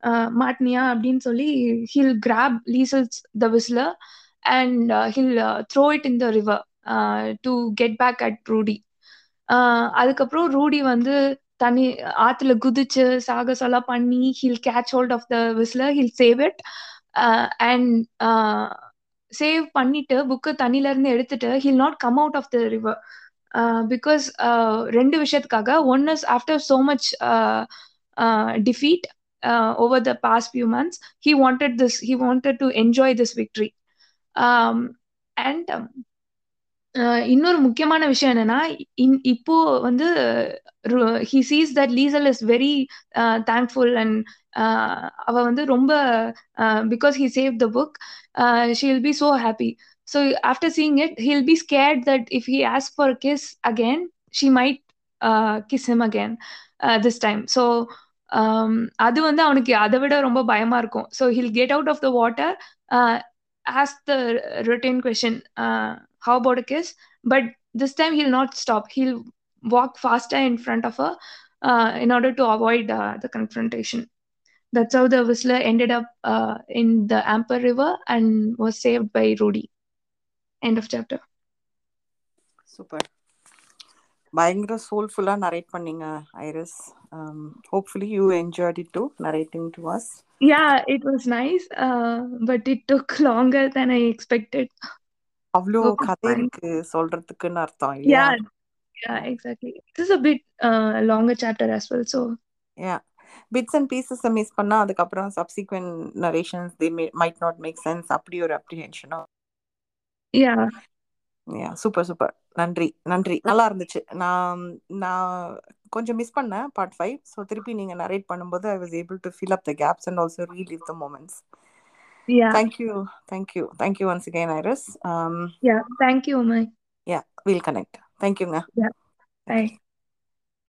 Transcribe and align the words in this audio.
uh, 0.03 0.25
மாட்னியா 0.41 0.83
அப்படின்னு 0.91 1.21
சொல்லி 1.21 1.47
he'll 1.93 2.17
grab 2.25 2.57
Liesel's 2.73 3.17
the 3.39 3.47
whistler 3.49 3.93
and 4.53 4.91
he'll 5.15 5.39
throw 5.73 5.85
it 5.97 6.07
in 6.11 6.21
the 6.23 6.29
river 6.31 6.63
to 7.41 7.53
get 7.73 7.97
back 7.99 8.21
at 8.21 8.39
Rudy 8.47 8.77
அதுக்கப்புறம் 9.93 10.47
Rudy 10.49 10.79
வந்து 10.83 11.15
தண்ணி 11.57 11.85
ஆத்துல 12.23 12.53
குதிச்சு 12.59 13.03
சாகசம்லாம் 13.27 13.89
பண்ணி 13.89 14.23
he'll 14.39 14.63
catch 14.63 14.93
hold 14.95 15.13
of 15.13 15.27
the 15.27 15.37
whistler 15.53 15.93
he'll 15.93 16.15
save 16.17 16.39
it 16.47 16.61
and 17.63 17.93
save 19.33 19.65
பண்ணிட்டு 19.73 20.17
புக்கு 20.29 20.51
தண்ணில 20.61 20.91
இருந்து 20.91 21.09
எடுத்துட்டு 21.09 21.49
he'll 21.63 21.81
not 21.81 21.97
come 21.99 22.19
out 22.19 22.37
of 22.41 22.49
the 22.49 22.61
river 22.69 22.99
because 23.93 24.25
ரெண்டு 24.97 25.17
விஷயத்துக்காக 25.23 25.75
one 25.87 26.05
is 26.09 26.25
after 26.35 26.61
so 26.69 26.77
much 26.83 27.07
defeat 28.63 29.05
over 29.77 30.03
the 30.03 30.13
past 30.23 30.51
few 30.53 30.67
months 30.69 30.99
he 31.25 31.33
wanted 31.39 31.75
this 31.79 31.99
he 32.09 32.15
wanted 32.21 32.59
to 32.59 32.69
enjoy 32.83 33.15
this 33.21 33.35
victory 33.39 33.69
and 35.37 35.71
இன்னொரு 37.27 37.57
முக்கியமான 37.59 38.07
விஷயம் 38.07 38.33
என்னன்னா 38.33 38.59
இன் 38.95 39.15
இப்போ 39.31 39.55
வந்து 39.79 40.07
he 41.31 41.39
sees 41.49 41.71
that 41.79 41.93
Liesel 41.99 42.27
is 42.31 42.43
very 42.45 42.73
thankful 43.49 43.93
and 43.97 44.17
அவ 45.25 45.35
வந்து 45.41 45.63
ரொம்ப 45.65 45.91
because 46.93 47.15
he 47.21 47.27
save 47.37 47.55
the 47.57 47.67
book 47.77 47.95
she 48.73 48.85
will 48.91 49.05
be 49.07 49.13
so 49.21 49.29
happy 49.45 49.69
so 50.07 50.19
after 50.51 50.73
seeing 50.77 50.97
it 51.05 51.17
he'll 51.27 51.45
be 51.45 51.55
scared 51.65 52.03
that 52.09 52.27
if 52.39 52.49
he 52.53 52.59
ask 52.75 52.89
for 52.95 53.15
kiss 53.25 53.47
again 53.71 54.03
she 54.31 54.49
might 54.59 54.79
kiss 55.71 55.87
him 55.91 56.05
again 56.07 56.35
this 57.05 57.21
time 57.21 57.41
so 57.55 57.63
அது 59.05 59.19
வந்து 59.21 59.41
அவனுக்கு 59.43 59.73
அதை 59.77 59.97
விட 59.99 60.13
ரொம்ப 60.21 60.41
பயமா 60.45 60.77
இருக்கும். 60.77 61.07
So 61.19 61.23
he'll 61.29 61.53
get 61.53 61.73
out 61.75 61.91
of 61.93 62.01
the 62.01 62.09
water 62.11 62.55
as 63.65 63.95
the 64.05 64.13
written 64.67 64.95
question 65.01 65.37
how 66.22 66.36
about 66.36 66.58
a 66.58 66.62
kiss 66.62 66.94
but 67.24 67.44
this 67.74 67.94
time 67.94 68.14
he'll 68.14 68.36
not 68.38 68.54
stop 68.56 68.90
he'll 68.90 69.18
walk 69.64 69.98
faster 69.98 70.36
in 70.36 70.56
front 70.58 70.84
of 70.84 70.96
her 70.96 71.12
uh, 71.62 71.90
in 72.00 72.12
order 72.12 72.32
to 72.32 72.44
avoid 72.46 72.90
uh, 72.90 73.14
the 73.22 73.28
confrontation 73.28 74.06
that's 74.72 74.94
how 74.94 75.06
the 75.08 75.24
whistler 75.24 75.60
ended 75.72 75.90
up 75.90 76.06
uh, 76.24 76.54
in 76.68 77.06
the 77.06 77.20
amper 77.26 77.62
river 77.62 77.90
and 78.08 78.56
was 78.58 78.80
saved 78.80 79.12
by 79.12 79.26
rudy 79.40 79.66
end 80.62 80.78
of 80.78 80.88
chapter 80.88 81.20
super 82.72 83.06
பயங்கர 84.34 84.74
சோல்ஃபுல்லாக 84.86 85.42
narrate 85.44 85.68
பண்ணீங்க 85.74 86.06
Iris 86.46 86.78
hopefully 87.72 88.08
you 88.18 88.24
enjoyed 88.40 88.80
it 88.82 88.92
to 88.98 89.02
narrating 89.26 89.68
to 89.76 89.82
us 89.96 90.10
yeah 90.40 90.74
it 90.94 91.02
was 91.08 91.22
nice 91.26 91.64
uh, 91.84 92.18
but 92.48 92.68
it 92.68 92.80
took 92.90 93.18
longer 93.28 93.62
than 93.76 93.88
i 93.96 94.02
expected 94.10 94.66
அவ்வளோ 95.53 95.81
கதை. 96.05 96.31
இருக்கு 96.35 96.69
சொல்றதுக்குன்னு 96.93 97.61
அர்த்தம் 97.65 97.95
இல்லையா? 97.99 98.25
Yeah 98.27 98.51
yeah 98.95 99.19
exactly. 99.31 99.71
This 99.95 100.05
is 100.07 100.13
a 100.17 100.21
bit 100.27 100.41
uh, 100.69 101.01
longer 101.11 101.35
chapter 101.43 101.67
as 101.77 101.85
well 101.91 102.03
so. 102.13 102.21
Yeah 102.77 102.95
bits 103.51 103.75
and 103.77 103.89
pieces 103.91 104.23
miss 104.37 104.57
பண்ணா 104.59 104.77
அதுக்கப்புறம் 104.83 105.29
subsequent 105.37 105.91
narrations 106.25 106.73
they 106.81 106.87
might 107.21 107.39
not 107.45 107.59
make 107.65 107.79
sense 107.85 108.09
அப்படி 108.17 108.39
ஒரு 108.47 108.55
அப்ரிஹென்ஷனோ 108.59 109.21
yeah. 110.33 110.63
யா 111.47 111.69
சூப்பர் 111.83 112.07
சூப்பர் 112.09 112.33
நன்றி 112.59 112.87
நன்றி. 113.11 113.37
நல்லா 113.49 113.63
இருந்துச்சு. 113.69 113.99
நான் 114.21 114.61
நான் 115.03 115.31
கொஞ்சம் 115.95 116.17
மிஸ் 116.19 116.35
பண்ணேன் 116.37 116.67
பார்ட் 116.77 116.95
ஃபைவ் 116.97 117.15
ஸோ 117.31 117.39
திருப்பி 117.49 117.73
நீங்கள் 117.79 117.99
நரேட் 118.03 118.25
பண்ணும்போது 118.31 118.67
I 118.73 118.77
was 118.83 118.93
able 119.01 119.19
to 119.25 119.31
fill 119.37 119.55
up 119.57 119.65
the 119.69 119.73
gaps 119.81 120.07
and 120.09 120.21
also 120.23 120.45
relive 120.53 120.83
the 120.89 120.93
moments 121.03 121.37
yeah. 122.27 122.51
Thank 122.51 122.79
you. 122.79 123.07
Thank 123.27 123.55
you. 123.55 123.69
Thank 123.77 123.99
you 123.99 124.07
once 124.07 124.27
again 124.27 124.49
iris. 124.49 124.97
Um 125.03 125.53
yeah. 125.61 125.81
Thank 125.99 126.27
you 126.27 126.37
umay. 126.37 126.71
yeah 127.05 127.21
we'll 127.45 127.61
connect. 127.61 127.99
Thank 128.19 128.39
you 128.39 128.47
Nga. 128.47 128.65
yeah. 128.75 128.93
Bye. 129.47 129.79